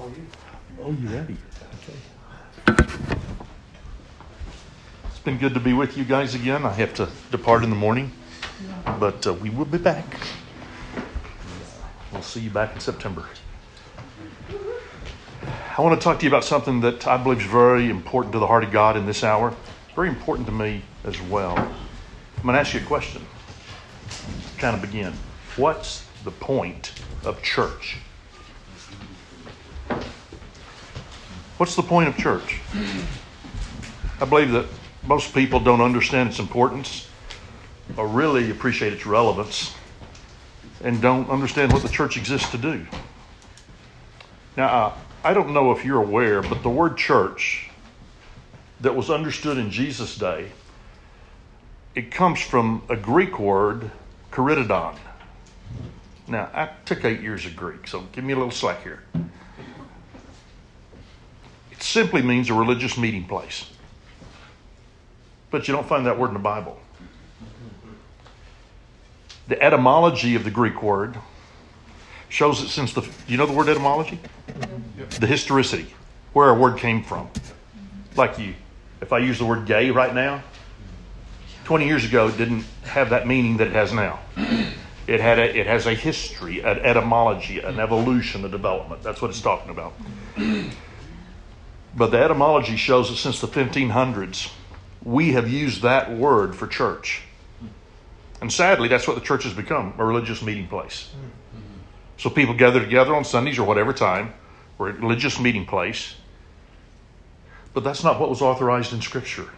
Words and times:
Oh, 0.00 0.92
you 0.92 1.08
ready? 1.08 1.36
Okay. 1.74 2.78
It's 5.10 5.18
been 5.18 5.36
good 5.36 5.52
to 5.52 5.60
be 5.60 5.74
with 5.74 5.98
you 5.98 6.04
guys 6.04 6.34
again. 6.34 6.64
I 6.64 6.72
have 6.72 6.94
to 6.94 7.08
depart 7.30 7.64
in 7.64 7.68
the 7.70 7.76
morning, 7.76 8.10
but 8.98 9.26
uh, 9.26 9.34
we 9.34 9.50
will 9.50 9.66
be 9.66 9.76
back. 9.76 10.06
We'll 12.10 12.22
see 12.22 12.40
you 12.40 12.48
back 12.48 12.72
in 12.72 12.80
September. 12.80 13.26
I 15.76 15.82
want 15.82 16.00
to 16.00 16.02
talk 16.02 16.18
to 16.20 16.24
you 16.24 16.30
about 16.30 16.44
something 16.44 16.80
that 16.80 17.06
I 17.06 17.18
believe 17.18 17.40
is 17.40 17.46
very 17.46 17.90
important 17.90 18.32
to 18.32 18.38
the 18.38 18.46
heart 18.46 18.64
of 18.64 18.72
God 18.72 18.96
in 18.96 19.04
this 19.04 19.22
hour. 19.22 19.54
Very 19.94 20.08
important 20.08 20.46
to 20.46 20.52
me 20.52 20.82
as 21.04 21.20
well. 21.20 21.58
I'm 21.58 22.42
going 22.42 22.54
to 22.54 22.60
ask 22.60 22.72
you 22.72 22.80
a 22.80 22.84
question. 22.84 23.22
Kind 24.56 24.76
of 24.76 24.80
begin. 24.80 25.12
What's 25.56 26.06
the 26.24 26.30
point 26.30 26.92
of 27.22 27.42
church? 27.42 27.98
What's 31.60 31.76
the 31.76 31.82
point 31.82 32.08
of 32.08 32.16
church? 32.16 32.58
I 34.18 34.24
believe 34.24 34.50
that 34.52 34.64
most 35.04 35.34
people 35.34 35.60
don't 35.60 35.82
understand 35.82 36.30
its 36.30 36.38
importance 36.38 37.06
or 37.98 38.08
really 38.08 38.50
appreciate 38.50 38.94
its 38.94 39.04
relevance 39.04 39.74
and 40.82 41.02
don't 41.02 41.28
understand 41.28 41.70
what 41.70 41.82
the 41.82 41.90
church 41.90 42.16
exists 42.16 42.50
to 42.52 42.56
do. 42.56 42.86
Now, 44.56 44.68
uh, 44.68 44.96
I 45.22 45.34
don't 45.34 45.52
know 45.52 45.70
if 45.72 45.84
you're 45.84 46.02
aware, 46.02 46.40
but 46.40 46.62
the 46.62 46.70
word 46.70 46.96
church 46.96 47.68
that 48.80 48.96
was 48.96 49.10
understood 49.10 49.58
in 49.58 49.70
Jesus' 49.70 50.16
day, 50.16 50.52
it 51.94 52.10
comes 52.10 52.40
from 52.40 52.84
a 52.88 52.96
Greek 52.96 53.38
word, 53.38 53.90
charitodon. 54.32 54.96
Now, 56.26 56.48
I 56.54 56.70
took 56.86 57.04
eight 57.04 57.20
years 57.20 57.44
of 57.44 57.54
Greek, 57.54 57.86
so 57.86 58.00
give 58.12 58.24
me 58.24 58.32
a 58.32 58.36
little 58.36 58.50
slack 58.50 58.82
here. 58.82 59.02
Simply 61.80 62.22
means 62.22 62.50
a 62.50 62.54
religious 62.54 62.96
meeting 62.96 63.24
place. 63.24 63.70
But 65.50 65.66
you 65.66 65.74
don't 65.74 65.86
find 65.86 66.06
that 66.06 66.18
word 66.18 66.28
in 66.28 66.34
the 66.34 66.40
Bible. 66.40 66.78
The 69.48 69.60
etymology 69.60 70.36
of 70.36 70.44
the 70.44 70.50
Greek 70.50 70.82
word 70.82 71.16
shows 72.28 72.62
that 72.62 72.68
since 72.68 72.92
the, 72.92 73.06
you 73.26 73.36
know 73.36 73.46
the 73.46 73.52
word 73.52 73.68
etymology? 73.68 74.20
The 75.18 75.26
historicity, 75.26 75.92
where 76.32 76.50
a 76.50 76.54
word 76.54 76.78
came 76.78 77.02
from. 77.02 77.28
Like 78.16 78.38
you, 78.38 78.54
if 79.00 79.12
I 79.12 79.18
use 79.18 79.38
the 79.38 79.44
word 79.44 79.66
gay 79.66 79.90
right 79.90 80.14
now, 80.14 80.42
20 81.64 81.86
years 81.86 82.04
ago 82.04 82.28
it 82.28 82.36
didn't 82.36 82.64
have 82.84 83.10
that 83.10 83.26
meaning 83.26 83.56
that 83.56 83.66
it 83.68 83.72
has 83.72 83.92
now. 83.92 84.20
It, 85.06 85.20
had 85.20 85.40
a, 85.40 85.58
it 85.58 85.66
has 85.66 85.86
a 85.86 85.94
history, 85.94 86.60
an 86.60 86.78
etymology, 86.78 87.58
an 87.58 87.80
evolution, 87.80 88.44
a 88.44 88.48
development. 88.48 89.02
That's 89.02 89.20
what 89.20 89.30
it's 89.30 89.40
talking 89.40 89.70
about. 89.70 89.92
But 91.94 92.10
the 92.10 92.18
etymology 92.18 92.76
shows 92.76 93.08
that 93.10 93.16
since 93.16 93.40
the 93.40 93.48
1500s, 93.48 94.52
we 95.02 95.32
have 95.32 95.50
used 95.50 95.82
that 95.82 96.12
word 96.12 96.54
for 96.54 96.66
church. 96.66 97.22
And 98.40 98.52
sadly, 98.52 98.88
that's 98.88 99.06
what 99.06 99.16
the 99.16 99.22
church 99.22 99.44
has 99.44 99.52
become 99.52 99.94
a 99.98 100.04
religious 100.04 100.42
meeting 100.42 100.66
place. 100.68 101.10
So 102.16 102.30
people 102.30 102.54
gather 102.54 102.80
together 102.80 103.14
on 103.14 103.24
Sundays 103.24 103.58
or 103.58 103.64
whatever 103.64 103.92
time, 103.92 104.34
we're 104.78 104.90
a 104.90 104.92
religious 104.92 105.38
meeting 105.40 105.66
place. 105.66 106.14
But 107.74 107.84
that's 107.84 108.02
not 108.02 108.18
what 108.18 108.30
was 108.30 108.40
authorized 108.40 108.92
in 108.92 109.00
Scripture. 109.00 109.48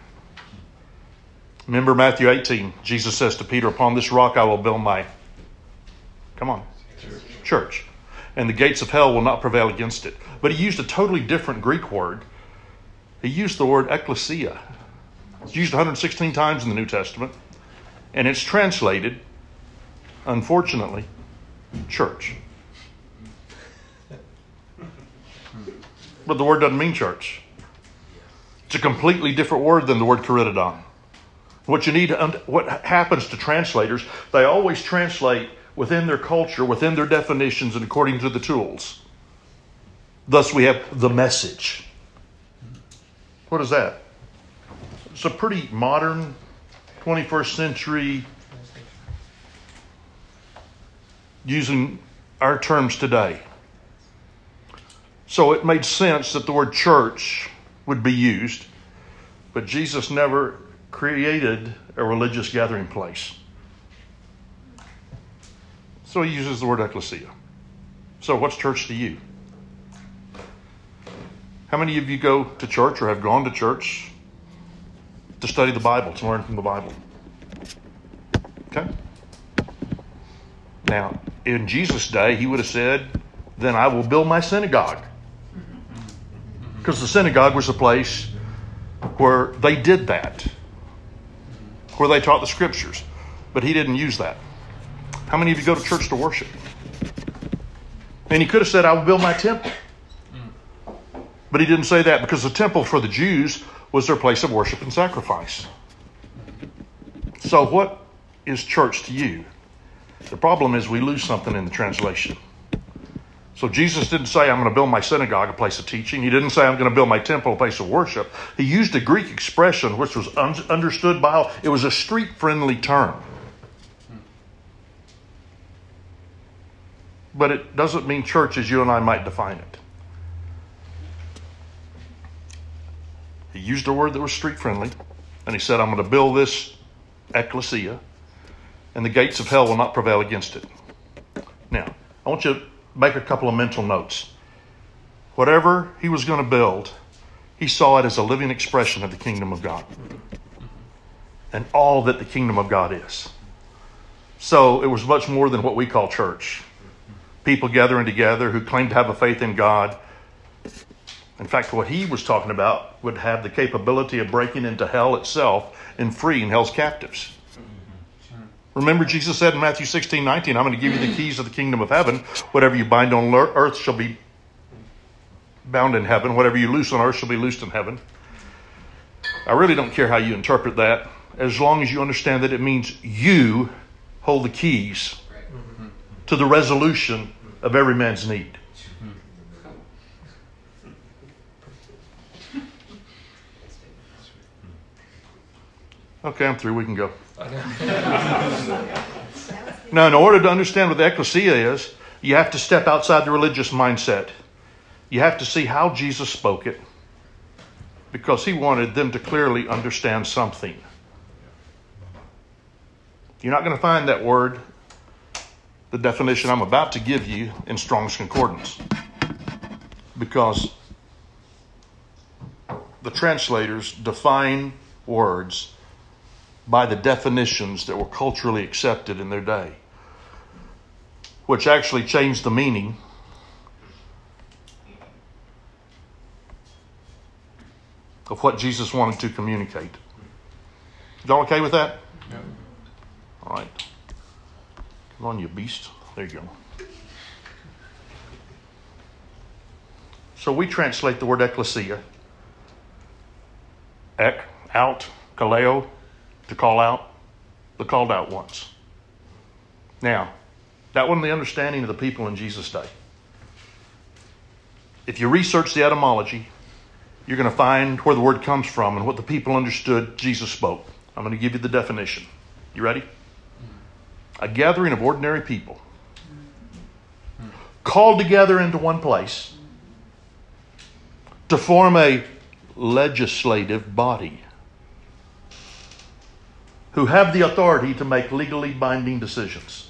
Remember 1.67 1.95
Matthew 1.95 2.29
18, 2.29 2.73
Jesus 2.83 3.15
says 3.15 3.37
to 3.37 3.43
Peter, 3.43 3.67
Upon 3.67 3.95
this 3.95 4.11
rock 4.11 4.37
I 4.37 4.43
will 4.43 4.57
build 4.57 4.81
my, 4.81 5.05
come 6.35 6.49
on, 6.49 6.65
church. 6.99 7.21
church. 7.43 7.85
And 8.35 8.49
the 8.49 8.53
gates 8.53 8.81
of 8.81 8.89
hell 8.89 9.13
will 9.13 9.21
not 9.21 9.41
prevail 9.41 9.69
against 9.69 10.05
it. 10.05 10.15
But 10.43 10.51
he 10.51 10.61
used 10.61 10.77
a 10.77 10.83
totally 10.83 11.21
different 11.21 11.61
Greek 11.61 11.89
word. 11.89 12.25
He 13.21 13.29
used 13.29 13.57
the 13.57 13.65
word 13.65 13.87
ecclesia. 13.89 14.59
It's 15.41 15.55
used 15.55 15.71
116 15.71 16.33
times 16.33 16.63
in 16.63 16.69
the 16.69 16.75
New 16.75 16.85
Testament. 16.85 17.31
And 18.13 18.27
it's 18.27 18.41
translated, 18.41 19.21
unfortunately, 20.25 21.05
church. 21.87 22.35
But 26.27 26.37
the 26.37 26.43
word 26.43 26.59
doesn't 26.59 26.77
mean 26.77 26.93
church. 26.93 27.41
It's 28.65 28.75
a 28.75 28.79
completely 28.79 29.33
different 29.33 29.63
word 29.63 29.87
than 29.87 29.97
the 29.97 30.05
word 30.05 30.23
charitodon. 30.23 30.77
What 31.67 31.87
you 31.87 31.93
need 31.93 32.11
what 32.47 32.67
happens 32.83 33.29
to 33.29 33.37
translators, 33.37 34.03
they 34.33 34.43
always 34.43 34.83
translate 34.83 35.47
within 35.77 36.05
their 36.05 36.17
culture, 36.17 36.65
within 36.65 36.95
their 36.95 37.07
definitions, 37.07 37.77
and 37.77 37.85
according 37.85 38.19
to 38.19 38.29
the 38.29 38.41
tools. 38.41 39.02
Thus, 40.27 40.53
we 40.53 40.63
have 40.63 40.99
the 40.99 41.09
message. 41.09 41.85
What 43.49 43.61
is 43.61 43.69
that? 43.71 44.01
It's 45.11 45.25
a 45.25 45.29
pretty 45.29 45.67
modern 45.71 46.35
21st 47.01 47.55
century, 47.55 48.25
using 51.45 51.99
our 52.39 52.57
terms 52.57 52.95
today. 52.95 53.41
So 55.27 55.51
it 55.53 55.65
made 55.65 55.83
sense 55.83 56.33
that 56.33 56.45
the 56.45 56.53
word 56.53 56.71
church 56.73 57.49
would 57.85 58.01
be 58.01 58.13
used, 58.13 58.65
but 59.53 59.65
Jesus 59.65 60.09
never 60.09 60.57
created 60.91 61.73
a 61.97 62.03
religious 62.03 62.49
gathering 62.49 62.87
place. 62.87 63.35
So 66.05 66.21
he 66.21 66.31
uses 66.31 66.59
the 66.59 66.65
word 66.67 66.79
ecclesia. 66.79 67.29
So 68.21 68.37
what's 68.37 68.55
church 68.55 68.87
to 68.87 68.93
you? 68.93 69.17
How 71.73 71.79
many 71.79 71.97
of 71.97 72.07
you 72.07 72.19
go 72.19 72.43
to 72.43 72.67
church 72.67 73.01
or 73.01 73.07
have 73.07 73.19
gone 73.19 73.45
to 73.45 73.49
church 73.49 74.11
to 75.41 75.47
study 75.47 75.71
the 75.71 75.79
Bible, 75.79 76.13
to 76.13 76.27
learn 76.27 76.43
from 76.43 76.55
the 76.55 76.61
Bible? 76.61 76.93
Okay? 78.67 78.87
Now, 80.87 81.19
in 81.45 81.67
Jesus' 81.67 82.09
day, 82.09 82.35
he 82.35 82.45
would 82.45 82.59
have 82.59 82.67
said, 82.67 83.07
Then 83.57 83.75
I 83.75 83.87
will 83.87 84.03
build 84.03 84.27
my 84.27 84.39
synagogue. 84.39 85.03
Because 86.77 87.01
the 87.01 87.07
synagogue 87.07 87.55
was 87.55 87.67
a 87.69 87.73
place 87.73 88.27
where 89.17 89.53
they 89.53 89.75
did 89.75 90.05
that, 90.05 90.45
where 91.97 92.07
they 92.07 92.21
taught 92.21 92.41
the 92.41 92.45
scriptures. 92.45 93.03
But 93.51 93.63
he 93.63 93.73
didn't 93.73 93.95
use 93.95 94.19
that. 94.19 94.37
How 95.25 95.37
many 95.37 95.51
of 95.51 95.57
you 95.57 95.65
go 95.65 95.73
to 95.73 95.83
church 95.83 96.07
to 96.09 96.15
worship? 96.15 96.49
And 98.29 98.43
he 98.43 98.47
could 98.47 98.61
have 98.61 98.69
said, 98.69 98.85
I 98.85 98.93
will 98.93 99.05
build 99.05 99.23
my 99.23 99.33
temple. 99.33 99.71
But 101.53 101.61
he 101.61 101.67
didn't 101.67 101.85
say 101.85 102.01
that 102.01 102.21
because 102.21 102.41
the 102.41 102.49
temple 102.49 102.83
for 102.83 102.99
the 102.99 103.07
Jews 103.07 103.63
was 103.91 104.07
their 104.07 104.15
place 104.15 104.43
of 104.43 104.51
worship 104.51 104.81
and 104.81 104.91
sacrifice. 104.91 105.67
So, 107.41 107.63
what 107.63 107.99
is 108.47 108.63
church 108.63 109.03
to 109.03 109.13
you? 109.13 109.45
The 110.31 110.37
problem 110.37 110.73
is 110.73 110.89
we 110.89 110.99
lose 110.99 111.23
something 111.23 111.55
in 111.55 111.65
the 111.65 111.69
translation. 111.69 112.37
So 113.53 113.69
Jesus 113.69 114.09
didn't 114.09 114.25
say, 114.25 114.49
I'm 114.49 114.57
going 114.61 114.69
to 114.69 114.73
build 114.73 114.89
my 114.89 114.99
synagogue 114.99 115.47
a 115.47 115.53
place 115.53 115.77
of 115.77 115.85
teaching. 115.85 116.23
He 116.23 116.31
didn't 116.31 116.49
say, 116.49 116.65
I'm 116.65 116.75
going 116.75 116.89
to 116.89 116.95
build 116.95 117.07
my 117.07 117.19
temple 117.19 117.53
a 117.53 117.55
place 117.55 117.79
of 117.79 117.87
worship. 117.87 118.31
He 118.57 118.63
used 118.63 118.95
a 118.95 118.99
Greek 118.99 119.29
expression 119.29 119.99
which 119.99 120.15
was 120.15 120.35
un- 120.35 120.55
understood 120.71 121.21
by 121.21 121.35
all. 121.35 121.51
It 121.61 121.69
was 121.69 121.83
a 121.83 121.91
street 121.91 122.29
friendly 122.35 122.77
term. 122.77 123.21
But 127.35 127.51
it 127.51 127.75
doesn't 127.75 128.07
mean 128.07 128.23
church 128.23 128.57
as 128.57 128.71
you 128.71 128.81
and 128.81 128.89
I 128.89 128.99
might 128.99 129.23
define 129.23 129.57
it. 129.57 129.77
He 133.53 133.59
used 133.59 133.87
a 133.87 133.93
word 133.93 134.13
that 134.13 134.19
was 134.19 134.31
street 134.31 134.59
friendly, 134.59 134.89
and 135.45 135.55
he 135.55 135.59
said, 135.59 135.79
I'm 135.79 135.91
going 135.91 136.03
to 136.03 136.09
build 136.09 136.35
this 136.35 136.75
ecclesia, 137.33 137.99
and 138.95 139.05
the 139.05 139.09
gates 139.09 139.39
of 139.39 139.47
hell 139.47 139.67
will 139.67 139.77
not 139.77 139.93
prevail 139.93 140.21
against 140.21 140.55
it. 140.55 140.65
Now, 141.71 141.95
I 142.25 142.29
want 142.29 142.45
you 142.45 142.55
to 142.55 142.61
make 142.95 143.15
a 143.15 143.21
couple 143.21 143.47
of 143.47 143.55
mental 143.55 143.83
notes. 143.83 144.31
Whatever 145.35 145.91
he 146.01 146.09
was 146.09 146.25
going 146.25 146.43
to 146.43 146.49
build, 146.49 146.91
he 147.57 147.67
saw 147.67 147.99
it 147.99 148.05
as 148.05 148.17
a 148.17 148.23
living 148.23 148.49
expression 148.49 149.03
of 149.03 149.11
the 149.11 149.17
kingdom 149.17 149.53
of 149.53 149.61
God 149.61 149.85
and 151.51 151.65
all 151.73 152.03
that 152.03 152.19
the 152.19 152.25
kingdom 152.25 152.57
of 152.57 152.67
God 152.67 152.91
is. 152.91 153.29
So 154.39 154.83
it 154.83 154.87
was 154.87 155.05
much 155.05 155.29
more 155.29 155.49
than 155.49 155.61
what 155.61 155.75
we 155.75 155.85
call 155.85 156.09
church. 156.09 156.63
People 157.43 157.69
gathering 157.69 158.05
together 158.05 158.51
who 158.51 158.61
claim 158.61 158.89
to 158.89 158.95
have 158.95 159.09
a 159.09 159.13
faith 159.13 159.41
in 159.41 159.55
God 159.55 159.97
in 161.43 161.49
fact, 161.49 161.73
what 161.73 161.89
he 161.89 162.05
was 162.05 162.23
talking 162.23 162.51
about 162.51 163.03
would 163.03 163.17
have 163.17 163.43
the 163.43 163.49
capability 163.49 164.17
of 164.19 164.31
breaking 164.31 164.63
into 164.63 164.87
hell 164.87 165.17
itself 165.17 165.77
and 165.97 166.15
freeing 166.15 166.47
hell's 166.47 166.71
captives. 166.71 167.33
Remember, 168.75 169.03
Jesus 169.03 169.37
said 169.37 169.53
in 169.53 169.59
Matthew 169.59 169.85
16, 169.85 170.23
19, 170.23 170.55
I'm 170.55 170.63
going 170.63 170.73
to 170.73 170.79
give 170.79 170.93
you 170.93 171.05
the 171.05 171.13
keys 171.13 171.39
of 171.39 171.45
the 171.45 171.51
kingdom 171.51 171.81
of 171.81 171.89
heaven. 171.89 172.19
Whatever 172.53 172.77
you 172.77 172.85
bind 172.85 173.13
on 173.13 173.35
earth 173.35 173.75
shall 173.75 173.93
be 173.93 174.17
bound 175.65 175.95
in 175.95 176.05
heaven. 176.05 176.33
Whatever 176.37 176.55
you 176.55 176.71
loose 176.71 176.93
on 176.93 177.01
earth 177.01 177.17
shall 177.17 177.27
be 177.27 177.35
loosed 177.35 177.61
in 177.61 177.71
heaven. 177.71 177.99
I 179.45 179.51
really 179.51 179.75
don't 179.75 179.91
care 179.91 180.07
how 180.07 180.15
you 180.15 180.33
interpret 180.33 180.77
that, 180.77 181.09
as 181.37 181.59
long 181.59 181.83
as 181.83 181.91
you 181.91 182.01
understand 182.01 182.41
that 182.45 182.53
it 182.53 182.61
means 182.61 183.03
you 183.03 183.67
hold 184.21 184.45
the 184.45 184.49
keys 184.49 185.15
to 186.27 186.37
the 186.37 186.45
resolution 186.45 187.33
of 187.61 187.75
every 187.75 187.95
man's 187.95 188.29
need. 188.29 188.57
Okay, 196.23 196.45
I'm 196.45 196.57
through. 196.57 196.73
We 196.73 196.85
can 196.85 196.95
go. 196.95 197.11
now, 199.91 200.07
in 200.07 200.13
order 200.13 200.41
to 200.41 200.49
understand 200.49 200.89
what 200.89 200.97
the 200.97 201.05
ecclesia 201.07 201.73
is, 201.73 201.93
you 202.21 202.35
have 202.35 202.51
to 202.51 202.57
step 202.57 202.87
outside 202.87 203.25
the 203.25 203.31
religious 203.31 203.71
mindset. 203.71 204.29
You 205.09 205.19
have 205.19 205.37
to 205.39 205.45
see 205.45 205.65
how 205.65 205.93
Jesus 205.93 206.29
spoke 206.29 206.65
it 206.65 206.79
because 208.11 208.45
he 208.45 208.53
wanted 208.53 208.95
them 208.95 209.11
to 209.11 209.19
clearly 209.19 209.67
understand 209.67 210.25
something. 210.25 210.75
You're 213.41 213.51
not 213.51 213.65
going 213.65 213.75
to 213.75 213.81
find 213.81 214.07
that 214.07 214.23
word, 214.23 214.61
the 215.91 215.97
definition 215.97 216.49
I'm 216.49 216.61
about 216.61 216.93
to 216.93 216.99
give 216.99 217.27
you, 217.27 217.51
in 217.67 217.77
Strong's 217.77 218.15
Concordance 218.15 218.79
because 220.17 220.71
the 223.01 223.11
translators 223.11 223.91
define 223.91 224.73
words 225.05 225.72
by 226.67 226.85
the 226.85 226.95
definitions 226.95 227.85
that 227.87 227.97
were 227.97 228.05
culturally 228.05 228.63
accepted 228.63 229.19
in 229.19 229.29
their 229.29 229.41
day, 229.41 229.73
which 231.45 231.67
actually 231.67 232.03
changed 232.03 232.43
the 232.43 232.51
meaning. 232.51 232.97
Of 238.29 238.41
what 238.41 238.57
Jesus 238.57 238.93
wanted 238.93 239.19
to 239.19 239.29
communicate. 239.29 239.91
Y'all 241.25 241.41
okay 241.41 241.61
with 241.61 241.73
that? 241.73 241.97
Yeah. 242.31 242.39
All 243.43 243.55
right. 243.55 243.67
Come 245.17 245.27
on, 245.27 245.39
you 245.39 245.47
beast. 245.47 245.89
There 246.15 246.25
you 246.25 246.31
go. 246.31 246.49
So 250.35 250.51
we 250.51 250.67
translate 250.67 251.19
the 251.19 251.25
word 251.25 251.41
ecclesia. 251.41 252.01
Ek, 254.17 254.41
out, 254.73 255.07
kaleo, 255.37 255.87
to 256.53 256.59
call 256.59 256.79
out, 256.79 257.09
the 257.77 257.85
called 257.85 258.11
out 258.11 258.29
ones. 258.29 258.69
Now, 260.01 260.33
that 260.93 261.07
wasn't 261.07 261.23
the 261.23 261.31
understanding 261.31 261.81
of 261.81 261.87
the 261.87 261.93
people 261.93 262.27
in 262.27 262.35
Jesus' 262.35 262.71
day. 262.71 262.87
If 265.07 265.19
you 265.19 265.27
research 265.27 265.73
the 265.73 265.83
etymology, 265.83 266.47
you're 267.25 267.37
going 267.37 267.49
to 267.49 267.55
find 267.55 267.99
where 268.01 268.15
the 268.15 268.21
word 268.21 268.43
comes 268.43 268.67
from 268.67 268.97
and 268.97 269.05
what 269.05 269.15
the 269.15 269.23
people 269.23 269.55
understood 269.55 270.17
Jesus 270.17 270.51
spoke. 270.51 270.85
I'm 271.17 271.23
going 271.23 271.35
to 271.35 271.41
give 271.41 271.53
you 271.53 271.59
the 271.59 271.69
definition. 271.69 272.25
You 272.75 272.83
ready? 272.83 273.03
A 274.39 274.47
gathering 274.47 274.93
of 274.93 275.01
ordinary 275.01 275.41
people 275.41 275.81
called 277.83 278.19
together 278.19 278.59
into 278.59 278.77
one 278.77 278.99
place 278.99 279.53
to 281.49 281.57
form 281.57 281.97
a 281.97 282.23
legislative 282.75 283.95
body 283.95 284.39
who 286.93 287.07
have 287.07 287.33
the 287.33 287.41
authority 287.41 287.93
to 287.95 288.05
make 288.05 288.31
legally 288.31 288.71
binding 288.71 289.19
decisions. 289.19 289.89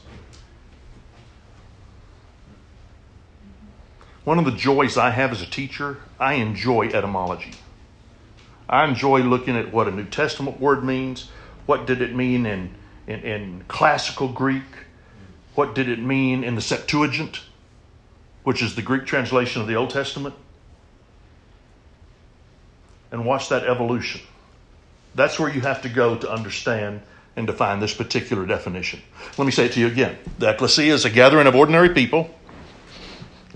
One 4.23 4.39
of 4.39 4.45
the 4.45 4.51
joys 4.51 4.97
I 4.97 5.09
have 5.09 5.33
as 5.33 5.41
a 5.41 5.45
teacher, 5.45 5.97
I 6.17 6.35
enjoy 6.35 6.88
etymology. 6.88 7.51
I 8.69 8.85
enjoy 8.85 9.19
looking 9.19 9.57
at 9.57 9.73
what 9.73 9.89
a 9.89 9.91
New 9.91 10.05
Testament 10.05 10.61
word 10.61 10.83
means. 10.83 11.29
What 11.65 11.85
did 11.85 12.01
it 12.01 12.15
mean 12.15 12.45
in, 12.45 12.73
in, 13.05 13.19
in 13.19 13.63
classical 13.67 14.29
Greek? 14.29 14.63
What 15.55 15.75
did 15.75 15.89
it 15.89 16.00
mean 16.00 16.44
in 16.45 16.55
the 16.55 16.61
Septuagint, 16.61 17.41
which 18.44 18.61
is 18.61 18.75
the 18.75 18.81
Greek 18.81 19.05
translation 19.05 19.61
of 19.61 19.67
the 19.67 19.75
Old 19.75 19.89
Testament? 19.89 20.35
And 23.11 23.25
watch 23.25 23.50
that 23.50 23.65
evolution. 23.65 24.21
That's 25.15 25.39
where 25.39 25.54
you 25.54 25.62
have 25.62 25.81
to 25.83 25.89
go 25.89 26.18
to 26.18 26.30
understand 26.30 27.01
and 27.36 27.48
define 27.48 27.80
this 27.80 27.94
particular 27.94 28.45
definition. 28.45 29.01
Let 29.38 29.45
me 29.45 29.51
say 29.51 29.65
it 29.65 29.74
to 29.74 29.80
you 29.80 29.88
again. 29.88 30.18
The 30.39 30.51
ecclesia 30.51 30.94
is 30.94 31.06
a 31.06 31.10
gathering 31.10 31.48
of 31.48 31.56
ordinary 31.56 31.89
people. 31.89 32.33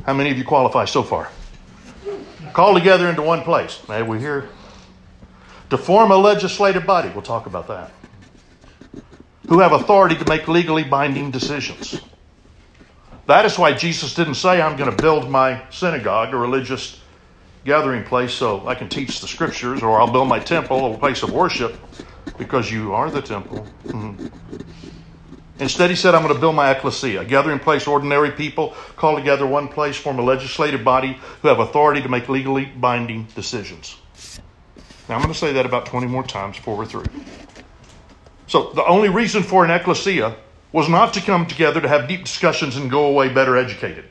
How 0.05 0.13
many 0.13 0.31
of 0.31 0.37
you 0.37 0.43
qualify 0.43 0.85
so 0.85 1.03
far? 1.03 1.29
Called 2.53 2.77
together 2.77 3.07
into 3.07 3.21
one 3.21 3.41
place. 3.41 3.79
May 3.87 4.01
we 4.01 4.19
hear? 4.19 4.49
To 5.69 5.77
form 5.77 6.11
a 6.11 6.17
legislative 6.17 6.85
body. 6.85 7.09
We'll 7.09 7.21
talk 7.21 7.45
about 7.45 7.67
that. 7.67 7.91
Who 9.49 9.59
have 9.59 9.73
authority 9.73 10.15
to 10.15 10.25
make 10.27 10.47
legally 10.47 10.83
binding 10.83 11.29
decisions. 11.31 12.01
That 13.27 13.45
is 13.45 13.57
why 13.59 13.73
Jesus 13.73 14.15
didn't 14.15 14.35
say, 14.35 14.61
I'm 14.61 14.77
going 14.77 14.89
to 14.89 14.95
build 14.95 15.29
my 15.29 15.61
synagogue, 15.69 16.33
a 16.33 16.37
religious 16.37 16.99
gathering 17.67 18.03
place 18.03 18.31
so 18.31 18.65
I 18.65 18.75
can 18.75 18.87
teach 18.87 19.19
the 19.19 19.27
scriptures, 19.27 19.83
or 19.83 19.99
I'll 19.99 20.11
build 20.11 20.29
my 20.29 20.39
temple, 20.39 20.95
a 20.95 20.97
place 20.97 21.21
of 21.21 21.31
worship, 21.33 21.75
because 22.37 22.71
you 22.71 22.93
are 22.93 23.11
the 23.11 23.21
temple. 23.21 23.67
Mm-hmm. 23.85 24.27
Instead, 25.59 25.89
he 25.89 25.95
said, 25.95 26.15
I'm 26.15 26.21
going 26.21 26.33
to 26.33 26.39
build 26.39 26.55
my 26.55 26.71
ecclesia, 26.71 27.21
a 27.21 27.25
gathering 27.25 27.59
place, 27.59 27.85
ordinary 27.85 28.31
people 28.31 28.73
call 28.95 29.17
together 29.17 29.45
one 29.45 29.67
place, 29.67 29.97
form 29.97 30.17
a 30.17 30.21
legislative 30.21 30.83
body 30.83 31.19
who 31.41 31.47
have 31.49 31.59
authority 31.59 32.01
to 32.01 32.09
make 32.09 32.29
legally 32.29 32.65
binding 32.65 33.27
decisions. 33.35 33.97
Now, 35.09 35.15
I'm 35.15 35.21
going 35.21 35.33
to 35.33 35.39
say 35.39 35.51
that 35.53 35.65
about 35.65 35.87
20 35.87 36.07
more 36.07 36.23
times 36.23 36.55
before 36.55 36.77
we're 36.77 36.85
through. 36.85 37.05
So, 38.47 38.71
the 38.73 38.85
only 38.85 39.09
reason 39.09 39.43
for 39.43 39.65
an 39.65 39.71
ecclesia 39.71 40.37
was 40.71 40.87
not 40.87 41.13
to 41.15 41.21
come 41.21 41.45
together 41.45 41.81
to 41.81 41.87
have 41.87 42.07
deep 42.07 42.23
discussions 42.23 42.77
and 42.77 42.89
go 42.89 43.07
away 43.07 43.27
better 43.27 43.57
educated. 43.57 44.05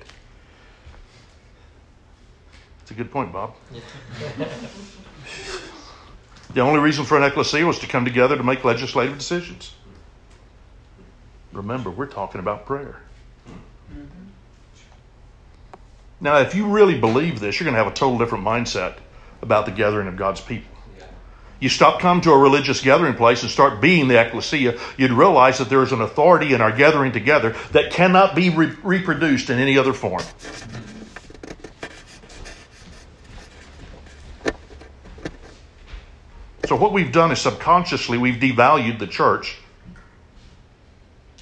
It's 2.86 2.92
a 2.92 2.94
good 2.94 3.10
point, 3.10 3.32
Bob. 3.32 3.56
the 6.54 6.60
only 6.60 6.78
reason 6.78 7.04
for 7.04 7.16
an 7.16 7.24
ecclesia 7.24 7.66
was 7.66 7.80
to 7.80 7.88
come 7.88 8.04
together 8.04 8.36
to 8.36 8.44
make 8.44 8.62
legislative 8.62 9.18
decisions. 9.18 9.74
Remember, 11.50 11.90
we're 11.90 12.06
talking 12.06 12.38
about 12.38 12.64
prayer. 12.64 13.00
Mm-hmm. 13.92 14.04
Now, 16.20 16.38
if 16.38 16.54
you 16.54 16.68
really 16.68 16.96
believe 16.96 17.40
this, 17.40 17.58
you're 17.58 17.64
going 17.64 17.74
to 17.74 17.82
have 17.82 17.92
a 17.92 17.96
total 17.96 18.18
different 18.18 18.44
mindset 18.44 18.98
about 19.42 19.66
the 19.66 19.72
gathering 19.72 20.06
of 20.06 20.14
God's 20.14 20.40
people. 20.40 20.70
You 21.58 21.68
stop 21.68 21.98
coming 21.98 22.22
to 22.22 22.30
a 22.30 22.38
religious 22.38 22.80
gathering 22.80 23.14
place 23.14 23.42
and 23.42 23.50
start 23.50 23.80
being 23.80 24.06
the 24.06 24.24
ecclesia, 24.24 24.78
you'd 24.96 25.10
realize 25.10 25.58
that 25.58 25.68
there 25.68 25.82
is 25.82 25.90
an 25.90 26.02
authority 26.02 26.54
in 26.54 26.60
our 26.60 26.70
gathering 26.70 27.10
together 27.10 27.56
that 27.72 27.90
cannot 27.90 28.36
be 28.36 28.50
re- 28.50 28.76
reproduced 28.84 29.50
in 29.50 29.58
any 29.58 29.76
other 29.76 29.92
form. 29.92 30.22
So, 36.66 36.74
what 36.74 36.92
we've 36.92 37.12
done 37.12 37.30
is 37.30 37.40
subconsciously 37.40 38.18
we've 38.18 38.40
devalued 38.40 38.98
the 38.98 39.06
church 39.06 39.56